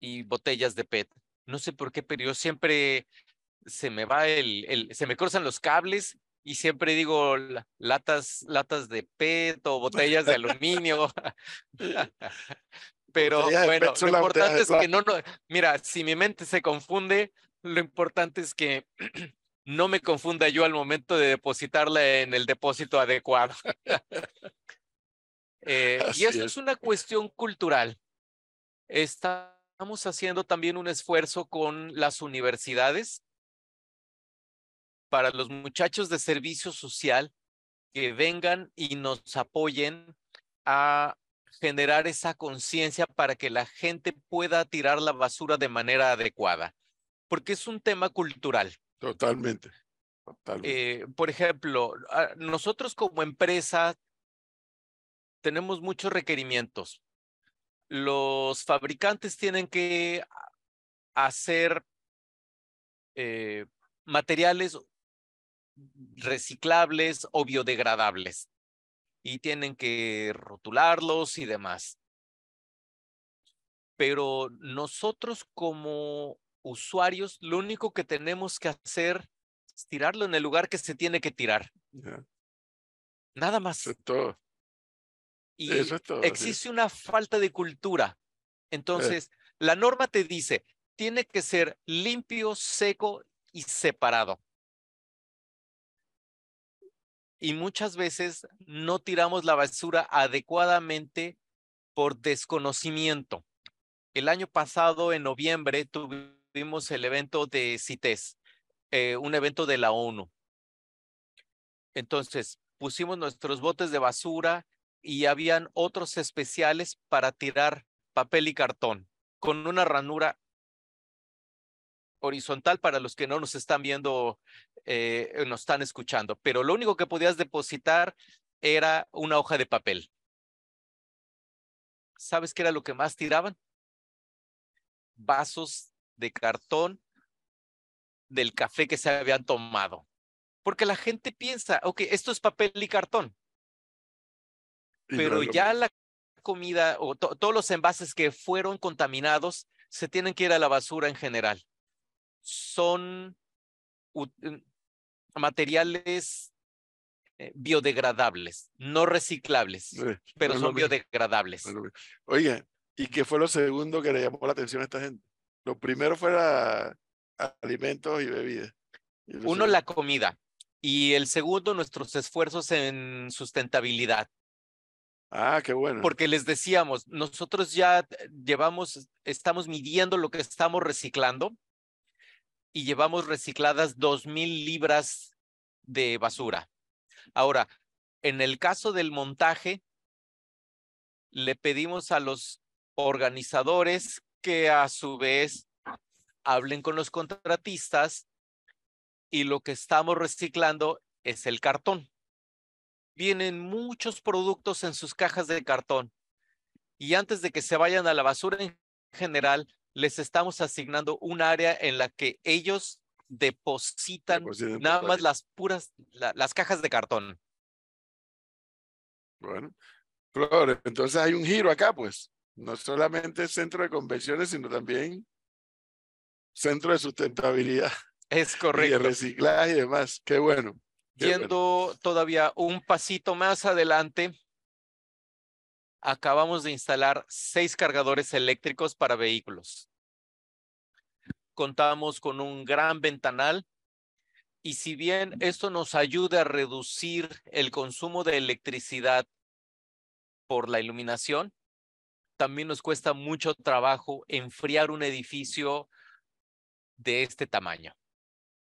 y 0.00 0.22
botellas 0.24 0.74
de 0.74 0.84
PET. 0.84 1.08
No 1.46 1.58
sé 1.58 1.72
por 1.72 1.92
qué, 1.92 2.02
pero 2.02 2.24
yo 2.24 2.34
siempre 2.34 3.08
se 3.64 3.88
me 3.88 4.04
va 4.04 4.28
el, 4.28 4.66
el 4.68 4.94
se 4.94 5.06
me 5.06 5.16
cruzan 5.16 5.44
los 5.44 5.60
cables 5.60 6.18
y 6.42 6.54
siempre 6.54 6.94
digo 6.94 7.36
latas, 7.78 8.44
latas 8.48 8.88
de 8.88 9.08
PET 9.16 9.66
o 9.66 9.80
botellas 9.80 10.26
de 10.26 10.34
aluminio. 10.34 11.08
Pero 13.12 13.44
bueno, 13.44 13.92
lo 14.00 14.08
importante 14.08 14.62
es 14.62 14.68
que 14.68 14.88
no, 14.88 15.02
no, 15.02 15.14
mira, 15.48 15.78
si 15.78 16.04
mi 16.04 16.14
mente 16.14 16.44
se 16.44 16.62
confunde, 16.62 17.32
lo 17.62 17.80
importante 17.80 18.40
es 18.40 18.54
que 18.54 18.86
no 19.64 19.88
me 19.88 20.00
confunda 20.00 20.48
yo 20.48 20.64
al 20.64 20.72
momento 20.72 21.18
de 21.18 21.28
depositarla 21.28 22.20
en 22.20 22.34
el 22.34 22.46
depósito 22.46 23.00
adecuado. 23.00 23.54
Eh, 25.66 26.02
y 26.14 26.24
eso 26.24 26.38
es. 26.38 26.52
es 26.52 26.56
una 26.56 26.74
cuestión 26.74 27.28
cultural. 27.28 28.00
Estamos 28.88 30.06
haciendo 30.06 30.42
también 30.42 30.78
un 30.78 30.88
esfuerzo 30.88 31.44
con 31.44 31.94
las 31.94 32.22
universidades 32.22 33.22
para 35.10 35.30
los 35.30 35.50
muchachos 35.50 36.08
de 36.08 36.18
servicio 36.18 36.72
social 36.72 37.32
que 37.92 38.12
vengan 38.12 38.72
y 38.76 38.96
nos 38.96 39.36
apoyen 39.36 40.16
a 40.64 41.18
generar 41.60 42.06
esa 42.06 42.32
conciencia 42.34 43.06
para 43.06 43.34
que 43.34 43.50
la 43.50 43.66
gente 43.66 44.14
pueda 44.28 44.64
tirar 44.64 45.02
la 45.02 45.12
basura 45.12 45.58
de 45.58 45.68
manera 45.68 46.12
adecuada, 46.12 46.74
porque 47.28 47.52
es 47.52 47.66
un 47.66 47.80
tema 47.80 48.08
cultural. 48.08 48.74
Totalmente. 48.98 49.70
Totalmente. 50.24 51.02
Eh, 51.02 51.06
por 51.16 51.28
ejemplo, 51.28 51.94
nosotros 52.36 52.94
como 52.94 53.22
empresa 53.22 53.94
tenemos 55.42 55.80
muchos 55.80 56.12
requerimientos. 56.12 57.02
Los 57.88 58.64
fabricantes 58.64 59.36
tienen 59.36 59.66
que 59.66 60.22
hacer 61.14 61.84
eh, 63.16 63.66
materiales 64.04 64.78
reciclables 66.16 67.26
o 67.32 67.44
biodegradables 67.44 68.48
y 69.22 69.38
tienen 69.38 69.76
que 69.76 70.32
rotularlos 70.34 71.38
y 71.38 71.44
demás. 71.44 71.98
Pero 73.96 74.48
nosotros 74.60 75.46
como 75.54 76.38
usuarios, 76.62 77.38
lo 77.40 77.58
único 77.58 77.92
que 77.92 78.04
tenemos 78.04 78.58
que 78.58 78.68
hacer 78.68 79.28
es 79.76 79.86
tirarlo 79.86 80.24
en 80.24 80.34
el 80.34 80.42
lugar 80.42 80.68
que 80.68 80.78
se 80.78 80.94
tiene 80.94 81.20
que 81.20 81.30
tirar. 81.30 81.72
Ya, 81.92 82.24
Nada 83.34 83.60
más. 83.60 83.80
Eso 83.80 83.90
es 83.90 83.98
todo. 84.02 84.40
Y 85.56 85.72
Eso 85.72 85.96
es 85.96 86.02
todo. 86.02 86.18
así 86.18 86.26
es. 86.26 86.32
existe 86.32 86.70
una 86.70 86.88
falta 86.88 87.38
de 87.38 87.52
cultura. 87.52 88.18
Entonces, 88.70 89.30
la 89.58 89.76
norma 89.76 90.06
te 90.06 90.24
dice, 90.24 90.64
tiene 90.96 91.24
que 91.24 91.42
ser 91.42 91.78
limpio, 91.86 92.54
seco 92.54 93.22
y 93.52 93.62
separado. 93.62 94.40
Y 97.40 97.54
muchas 97.54 97.96
veces 97.96 98.46
no 98.66 98.98
tiramos 98.98 99.44
la 99.44 99.54
basura 99.54 100.06
adecuadamente 100.10 101.38
por 101.94 102.18
desconocimiento. 102.18 103.44
El 104.12 104.28
año 104.28 104.46
pasado, 104.46 105.12
en 105.12 105.22
noviembre, 105.22 105.86
tuvimos 105.86 106.90
el 106.90 107.04
evento 107.04 107.46
de 107.46 107.78
CITES, 107.78 108.36
eh, 108.90 109.16
un 109.16 109.34
evento 109.34 109.66
de 109.66 109.78
la 109.78 109.90
ONU. 109.90 110.30
Entonces, 111.94 112.60
pusimos 112.78 113.18
nuestros 113.18 113.60
botes 113.60 113.90
de 113.90 113.98
basura 113.98 114.66
y 115.02 115.24
habían 115.24 115.70
otros 115.72 116.18
especiales 116.18 116.98
para 117.08 117.32
tirar 117.32 117.86
papel 118.12 118.48
y 118.48 118.54
cartón 118.54 119.08
con 119.38 119.66
una 119.66 119.84
ranura 119.84 120.38
horizontal 122.20 122.78
para 122.78 123.00
los 123.00 123.16
que 123.16 123.26
no 123.26 123.40
nos 123.40 123.54
están 123.54 123.82
viendo, 123.82 124.38
eh, 124.84 125.44
nos 125.46 125.60
están 125.60 125.82
escuchando, 125.82 126.36
pero 126.36 126.62
lo 126.62 126.74
único 126.74 126.96
que 126.96 127.06
podías 127.06 127.36
depositar 127.36 128.14
era 128.60 129.08
una 129.12 129.38
hoja 129.38 129.58
de 129.58 129.66
papel. 129.66 130.10
¿Sabes 132.16 132.52
qué 132.54 132.62
era 132.62 132.72
lo 132.72 132.82
que 132.84 132.94
más 132.94 133.16
tiraban? 133.16 133.56
Vasos 135.16 135.92
de 136.16 136.30
cartón 136.30 137.02
del 138.28 138.54
café 138.54 138.86
que 138.86 138.96
se 138.98 139.10
habían 139.10 139.44
tomado. 139.44 140.06
Porque 140.62 140.84
la 140.84 140.96
gente 140.96 141.32
piensa, 141.32 141.80
ok, 141.82 142.02
esto 142.02 142.30
es 142.30 142.40
papel 142.40 142.72
y 142.74 142.88
cartón, 142.88 143.34
pero 145.06 145.42
ya 145.42 145.72
la 145.72 145.88
comida 146.42 146.96
o 147.00 147.14
to- 147.14 147.34
todos 147.36 147.54
los 147.54 147.70
envases 147.70 148.14
que 148.14 148.30
fueron 148.30 148.78
contaminados 148.78 149.66
se 149.88 150.08
tienen 150.08 150.34
que 150.34 150.44
ir 150.44 150.52
a 150.52 150.58
la 150.58 150.68
basura 150.68 151.08
en 151.08 151.14
general. 151.16 151.64
Son 152.40 153.36
materiales 155.34 156.52
eh, 157.38 157.52
biodegradables, 157.54 158.70
no 158.76 159.06
reciclables, 159.06 159.84
Sí, 159.84 160.02
pero 160.36 160.58
son 160.58 160.74
biodegradables. 160.74 161.64
Oiga, 162.26 162.66
¿y 162.96 163.06
qué 163.06 163.24
fue 163.24 163.38
lo 163.38 163.48
segundo 163.48 164.02
que 164.02 164.12
le 164.12 164.22
llamó 164.22 164.40
la 164.42 164.52
atención 164.52 164.82
a 164.82 164.84
esta 164.84 165.00
gente? 165.00 165.24
Lo 165.64 165.78
primero 165.78 166.16
fuera 166.16 166.96
alimentos 167.62 168.22
y 168.22 168.26
bebidas. 168.26 168.74
Y 169.26 169.36
Uno, 169.36 169.42
segundo- 169.42 169.66
la 169.68 169.82
comida. 169.82 170.38
Y 170.82 171.12
el 171.12 171.26
segundo, 171.26 171.74
nuestros 171.74 172.14
esfuerzos 172.16 172.70
en 172.72 173.30
sustentabilidad. 173.30 174.28
Ah, 175.30 175.60
qué 175.62 175.72
bueno. 175.72 176.00
Porque 176.02 176.26
les 176.26 176.44
decíamos, 176.44 177.06
nosotros 177.06 177.72
ya 177.72 178.00
eh, 178.00 178.06
llevamos, 178.44 179.08
estamos 179.24 179.68
midiendo 179.68 180.16
lo 180.16 180.30
que 180.30 180.40
estamos 180.40 180.82
reciclando 180.82 181.54
y 182.72 182.84
llevamos 182.84 183.26
recicladas 183.26 183.98
dos 183.98 184.26
mil 184.26 184.64
libras 184.64 185.32
de 185.82 186.18
basura. 186.18 186.68
Ahora, 187.34 187.68
en 188.22 188.40
el 188.40 188.58
caso 188.58 188.92
del 188.92 189.10
montaje, 189.10 189.82
le 191.30 191.54
pedimos 191.56 192.12
a 192.12 192.20
los 192.20 192.60
organizadores 192.94 194.22
que 194.40 194.70
a 194.70 194.88
su 194.88 195.18
vez 195.18 195.68
hablen 196.44 196.82
con 196.82 196.96
los 196.96 197.10
contratistas 197.10 198.26
y 199.30 199.44
lo 199.44 199.60
que 199.60 199.72
estamos 199.72 200.16
reciclando 200.16 201.00
es 201.22 201.46
el 201.46 201.60
cartón. 201.60 202.10
Vienen 203.14 203.60
muchos 203.60 204.20
productos 204.20 204.82
en 204.84 204.94
sus 204.94 205.14
cajas 205.14 205.46
de 205.46 205.62
cartón 205.62 206.12
y 206.98 207.14
antes 207.14 207.42
de 207.42 207.50
que 207.50 207.62
se 207.62 207.76
vayan 207.76 208.06
a 208.06 208.14
la 208.14 208.22
basura 208.22 208.58
en 208.62 208.78
general, 209.12 209.68
les 209.94 210.18
estamos 210.18 210.60
asignando 210.60 211.18
un 211.20 211.42
área 211.42 211.76
en 211.80 211.98
la 211.98 212.08
que 212.08 212.38
ellos 212.44 213.00
depositan 213.28 214.44
nada 214.80 215.02
más 215.02 215.20
las 215.20 215.44
puras, 215.54 215.92
la- 216.12 216.32
las 216.34 216.52
cajas 216.54 216.82
de 216.82 216.90
cartón. 216.90 217.40
Bueno, 219.40 219.72
Flor, 220.32 220.80
entonces 220.84 221.20
hay 221.20 221.32
un 221.34 221.44
giro 221.44 221.70
acá, 221.70 221.92
pues. 221.92 222.30
No 222.56 222.76
solamente 222.76 223.48
centro 223.48 223.82
de 223.82 223.88
convenciones, 223.88 224.50
sino 224.50 224.68
también 224.68 225.26
centro 226.52 226.92
de 226.92 226.98
sustentabilidad 226.98 227.92
Es 228.28 228.50
y 228.52 228.54
de 228.54 228.58
correcto. 228.58 228.98
reciclaje 228.98 229.70
y 229.72 229.74
demás. 229.74 230.20
Qué 230.24 230.38
bueno. 230.38 230.74
qué 231.16 231.26
bueno. 231.26 231.38
Yendo 231.40 231.96
todavía 232.02 232.52
un 232.56 232.80
pasito 232.84 233.34
más 233.34 233.64
adelante, 233.64 234.32
acabamos 236.00 236.62
de 236.62 236.70
instalar 236.70 237.24
seis 237.28 237.76
cargadores 237.76 238.32
eléctricos 238.34 238.94
para 238.94 239.16
vehículos. 239.16 239.88
Contamos 241.54 242.20
con 242.20 242.40
un 242.40 242.64
gran 242.64 243.00
ventanal 243.00 243.66
y 244.62 244.74
si 244.74 244.94
bien 244.94 245.34
esto 245.40 245.70
nos 245.70 245.94
ayuda 245.94 246.42
a 246.42 246.44
reducir 246.44 247.42
el 247.46 247.70
consumo 247.70 248.24
de 248.24 248.36
electricidad 248.36 249.26
por 250.46 250.68
la 250.68 250.80
iluminación, 250.80 251.52
también 252.36 252.68
nos 252.68 252.82
cuesta 252.82 253.12
mucho 253.12 253.54
trabajo 253.54 254.24
enfriar 254.28 254.90
un 254.90 255.02
edificio 255.02 255.88
de 256.96 257.22
este 257.22 257.46
tamaño. 257.46 257.94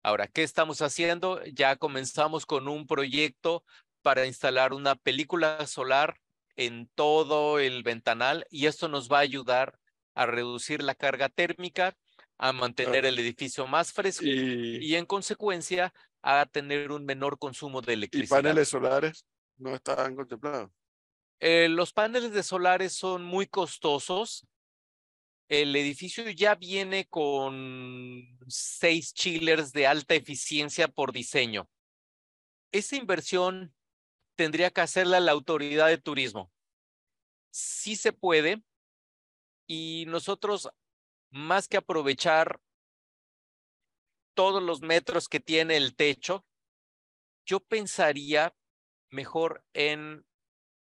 Ahora, 0.03 0.27
¿qué 0.27 0.43
estamos 0.43 0.83
haciendo? 0.83 1.43
Ya 1.45 1.77
comenzamos 1.77 2.45
con 2.45 2.67
un 2.67 2.87
proyecto 2.87 3.65
para 4.03 4.27
instalar 4.27 4.73
una 4.73 4.97
película 4.97 5.65
solar 5.67 6.22
en 6.57 6.89
todo 6.95 7.59
el 7.59 7.83
ventanal 7.83 8.47
y 8.51 8.67
esto 8.67 8.89
nos 8.89 9.11
va 9.11 9.19
a 9.19 9.23
ayudar 9.23 9.79
a 10.15 10.27
reducir 10.27 10.83
la 10.83 10.95
carga 10.95 11.29
térmica, 11.29 11.97
a 12.39 12.53
mantener 12.53 13.07
el 13.07 13.19
edificio 13.19 13.67
más 13.67 13.93
fresco 13.93 14.25
Y, 14.25 14.79
y 14.85 14.97
en 14.97 15.07
consecuencia 15.07 15.93
a 16.23 16.47
tener 16.47 16.93
un 16.93 17.05
menor 17.05 17.39
consumo 17.39 17.81
de 17.81 17.93
y 17.93 17.97
electricidad. 17.97 18.43
paneles 18.43 18.69
solares 18.69 19.27
no 19.57 19.75
estaban 19.75 20.15
contemplados. 20.15 20.71
Eh, 21.41 21.69
los 21.69 21.93
paneles 21.93 22.33
de 22.33 22.43
solares 22.43 22.93
son 22.93 23.25
muy 23.25 23.47
costosos. 23.47 24.47
El 25.49 25.75
edificio 25.75 26.29
ya 26.31 26.55
viene 26.55 27.07
con 27.09 28.39
seis 28.47 29.13
chillers 29.13 29.73
de 29.73 29.87
alta 29.87 30.15
eficiencia 30.15 30.87
por 30.89 31.13
diseño. 31.13 31.69
Esa 32.71 32.97
inversión 32.97 33.75
tendría 34.37 34.71
que 34.71 34.81
hacerla 34.81 35.19
la 35.21 35.33
autoridad 35.33 35.89
de 35.89 35.99
turismo. 35.99 36.52
Sí 37.53 37.97
se 37.97 38.13
puede 38.13 38.65
y 39.67 40.05
nosotros, 40.09 40.71
más 41.31 41.69
que 41.69 41.77
aprovechar 41.77 42.61
todos 44.35 44.63
los 44.63 44.81
metros 44.81 45.29
que 45.29 45.39
tiene 45.39 45.77
el 45.77 45.95
techo, 45.95 46.47
yo 47.45 47.61
pensaría 47.61 48.57
mejor 49.11 49.65
en, 49.75 50.27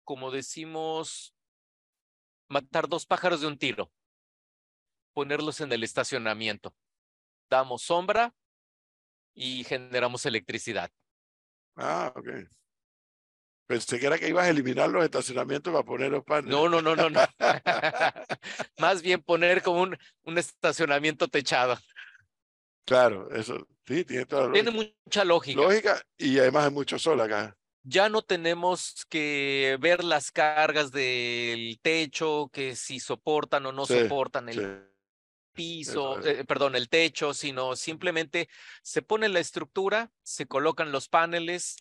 como 0.04 0.30
decimos, 0.30 1.34
matar 2.48 2.88
dos 2.88 3.06
pájaros 3.06 3.42
de 3.42 3.48
un 3.48 3.58
tiro. 3.58 3.92
Ponerlos 5.12 5.60
en 5.60 5.72
el 5.72 5.82
estacionamiento. 5.84 6.74
Damos 7.50 7.82
sombra 7.82 8.34
y 9.34 9.64
generamos 9.64 10.24
electricidad. 10.24 10.90
Ah, 11.76 12.12
ok. 12.16 12.28
Pensé 13.72 13.98
que 13.98 14.04
era 14.06 14.18
que 14.18 14.28
ibas 14.28 14.44
a 14.44 14.50
eliminar 14.50 14.90
los 14.90 15.02
estacionamientos 15.02 15.72
para 15.72 15.82
poner 15.82 16.10
los 16.10 16.22
paneles. 16.24 16.50
No, 16.50 16.68
no, 16.68 16.82
no, 16.82 16.94
no, 16.94 17.08
no. 17.08 17.20
Más 18.78 19.00
bien 19.00 19.22
poner 19.22 19.62
como 19.62 19.80
un, 19.80 19.96
un 20.24 20.36
estacionamiento 20.36 21.26
techado. 21.26 21.78
Claro, 22.84 23.30
eso, 23.34 23.66
sí, 23.86 24.04
tiene 24.04 24.26
toda 24.26 24.48
la 24.48 24.52
Tiene 24.52 24.72
lógica. 24.72 24.94
mucha 25.06 25.24
lógica. 25.24 25.60
Lógica, 25.62 26.02
y 26.18 26.38
además 26.38 26.66
hay 26.66 26.70
mucho 26.70 26.98
sol 26.98 27.18
acá. 27.22 27.56
Ya 27.82 28.10
no 28.10 28.20
tenemos 28.20 29.06
que 29.08 29.78
ver 29.80 30.04
las 30.04 30.30
cargas 30.30 30.92
del 30.92 31.78
techo, 31.80 32.50
que 32.52 32.76
si 32.76 33.00
soportan 33.00 33.64
o 33.64 33.72
no 33.72 33.86
Sí, 33.86 33.94
soportan 33.94 34.50
el 34.50 34.56
Sí. 34.60 34.92
piso, 35.54 36.22
eh, 36.26 36.44
perdón, 36.44 36.76
el 36.76 36.90
techo, 36.90 37.32
sino 37.32 37.74
simplemente 37.74 38.50
se 38.82 39.00
pone 39.00 39.30
la 39.30 39.40
estructura, 39.40 40.10
se 40.22 40.46
colocan 40.46 40.92
los 40.92 41.08
paneles 41.08 41.76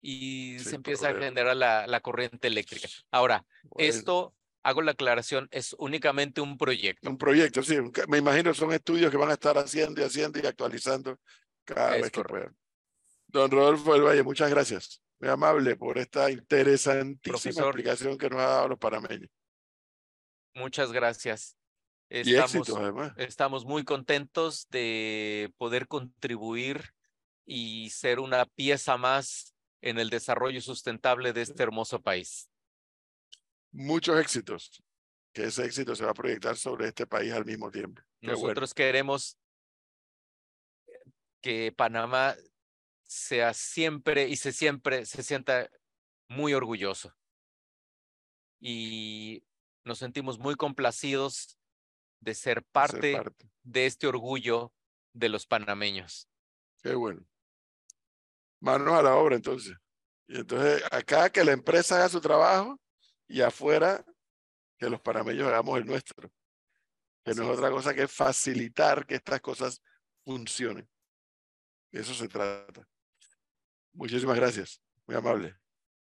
y 0.00 0.58
Sin 0.58 0.70
se 0.70 0.76
empieza 0.76 1.08
a 1.08 1.14
generar 1.14 1.56
la, 1.56 1.86
la 1.86 2.00
corriente 2.00 2.48
eléctrica. 2.48 2.88
Ahora, 3.10 3.44
Bueno, 3.62 3.88
esto, 3.90 4.34
hago 4.62 4.82
la 4.82 4.92
aclaración, 4.92 5.48
es 5.50 5.74
únicamente 5.78 6.40
un 6.40 6.56
proyecto. 6.58 7.08
Un 7.10 7.18
proyecto, 7.18 7.62
sí. 7.62 7.76
Me 8.08 8.18
imagino 8.18 8.54
son 8.54 8.72
estudios 8.72 9.10
que 9.10 9.16
van 9.16 9.30
a 9.30 9.34
estar 9.34 9.56
haciendo 9.58 10.00
y 10.00 10.04
haciendo 10.04 10.38
y 10.40 10.46
actualizando 10.46 11.18
cada 11.64 11.96
Es 11.96 12.02
vez 12.02 12.10
que 12.12 12.22
correcto. 12.22 12.30
puedan. 12.30 12.56
Don 13.26 13.50
Rodolfo 13.50 13.92
del 13.92 14.02
Valle, 14.02 14.22
muchas 14.22 14.50
gracias. 14.50 15.02
Muy 15.20 15.30
amable 15.30 15.76
por 15.76 15.98
esta 15.98 16.30
interesantísima 16.30 17.20
Profesor. 17.32 17.66
explicación 17.66 18.16
que 18.16 18.30
nos 18.30 18.38
ha 18.40 18.46
dado 18.48 18.68
los 18.68 18.78
panameños. 18.78 19.28
Muchas 20.54 20.92
gracias. 20.92 21.56
Y 22.10 22.34
Estamos, 22.34 22.54
éxitos, 22.54 22.76
además. 22.78 23.12
estamos 23.16 23.64
muy 23.66 23.84
contentos 23.84 24.66
de 24.70 25.52
poder 25.58 25.86
contribuir 25.88 26.94
y 27.44 27.90
ser 27.90 28.18
una 28.18 28.46
pieza 28.46 28.96
más 28.96 29.54
en 29.80 29.98
el 29.98 30.10
desarrollo 30.10 30.60
sustentable 30.60 31.32
de 31.32 31.42
este 31.42 31.62
hermoso 31.62 32.02
país. 32.02 32.50
Muchos 33.70 34.18
éxitos. 34.18 34.82
Que 35.32 35.44
ese 35.44 35.64
éxito 35.64 35.94
se 35.94 36.04
va 36.04 36.10
a 36.10 36.14
proyectar 36.14 36.56
sobre 36.56 36.88
este 36.88 37.06
país 37.06 37.32
al 37.32 37.44
mismo 37.44 37.70
tiempo. 37.70 38.02
Qué 38.20 38.28
bueno. 38.28 38.40
Nosotros 38.40 38.74
queremos 38.74 39.38
que 41.40 41.72
Panamá 41.72 42.34
sea 43.04 43.54
siempre 43.54 44.28
y 44.28 44.36
se 44.36 44.52
siempre 44.52 45.06
se 45.06 45.22
sienta 45.22 45.70
muy 46.28 46.54
orgulloso. 46.54 47.14
Y 48.60 49.44
nos 49.84 49.98
sentimos 49.98 50.38
muy 50.38 50.56
complacidos 50.56 51.58
de 52.20 52.34
ser 52.34 52.58
Ser 52.58 52.64
parte 52.72 53.12
parte. 53.12 53.50
de 53.62 53.86
este 53.86 54.06
orgullo 54.06 54.72
de 55.12 55.28
los 55.28 55.46
panameños. 55.46 56.28
Qué 56.82 56.94
bueno. 56.94 57.24
Manos 58.60 58.94
a 58.94 59.02
la 59.02 59.14
obra, 59.16 59.36
entonces. 59.36 59.76
Y 60.26 60.38
entonces, 60.38 60.82
acá 60.90 61.30
que 61.30 61.44
la 61.44 61.52
empresa 61.52 61.96
haga 61.96 62.08
su 62.08 62.20
trabajo 62.20 62.78
y 63.26 63.40
afuera 63.40 64.04
que 64.78 64.90
los 64.90 65.00
panameños 65.00 65.48
hagamos 65.48 65.78
el 65.78 65.86
nuestro. 65.86 66.30
Que 67.24 67.34
no 67.34 67.44
es 67.44 67.48
es. 67.50 67.58
otra 67.58 67.70
cosa 67.70 67.94
que 67.94 68.08
facilitar 68.08 69.06
que 69.06 69.16
estas 69.16 69.40
cosas 69.40 69.82
funcionen. 70.24 70.88
De 71.90 72.00
eso 72.00 72.14
se 72.14 72.28
trata. 72.28 72.86
Muchísimas 73.92 74.36
gracias. 74.36 74.80
Muy 75.06 75.16
amable. 75.16 75.56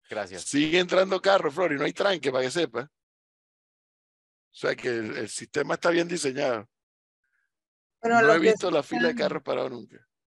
Gracias. 0.10 0.43
Sigue 0.43 0.80
entrando 0.80 1.22
carro, 1.22 1.51
Flor, 1.51 1.74
y 1.74 1.76
no 1.76 1.86
hay 1.86 1.93
tranque 1.93 2.32
para 2.32 2.43
que 2.43 2.51
sepa. 2.51 2.84
O 2.84 4.60
sea 4.60 4.76
que 4.76 4.89
el, 4.89 5.18
el 5.18 5.30
sistema 5.30 5.76
está 5.76 5.89
bien 5.89 6.08
diseñado. 6.08 6.68
Bueno, 8.01 8.22
no 8.22 8.34
he 8.34 8.39
visto 8.39 8.72
la 8.72 8.84
fila 8.84 9.10
de 9.10 9.16
carros 9.16 9.43
parado 9.43 9.70
nunca. 9.70 10.07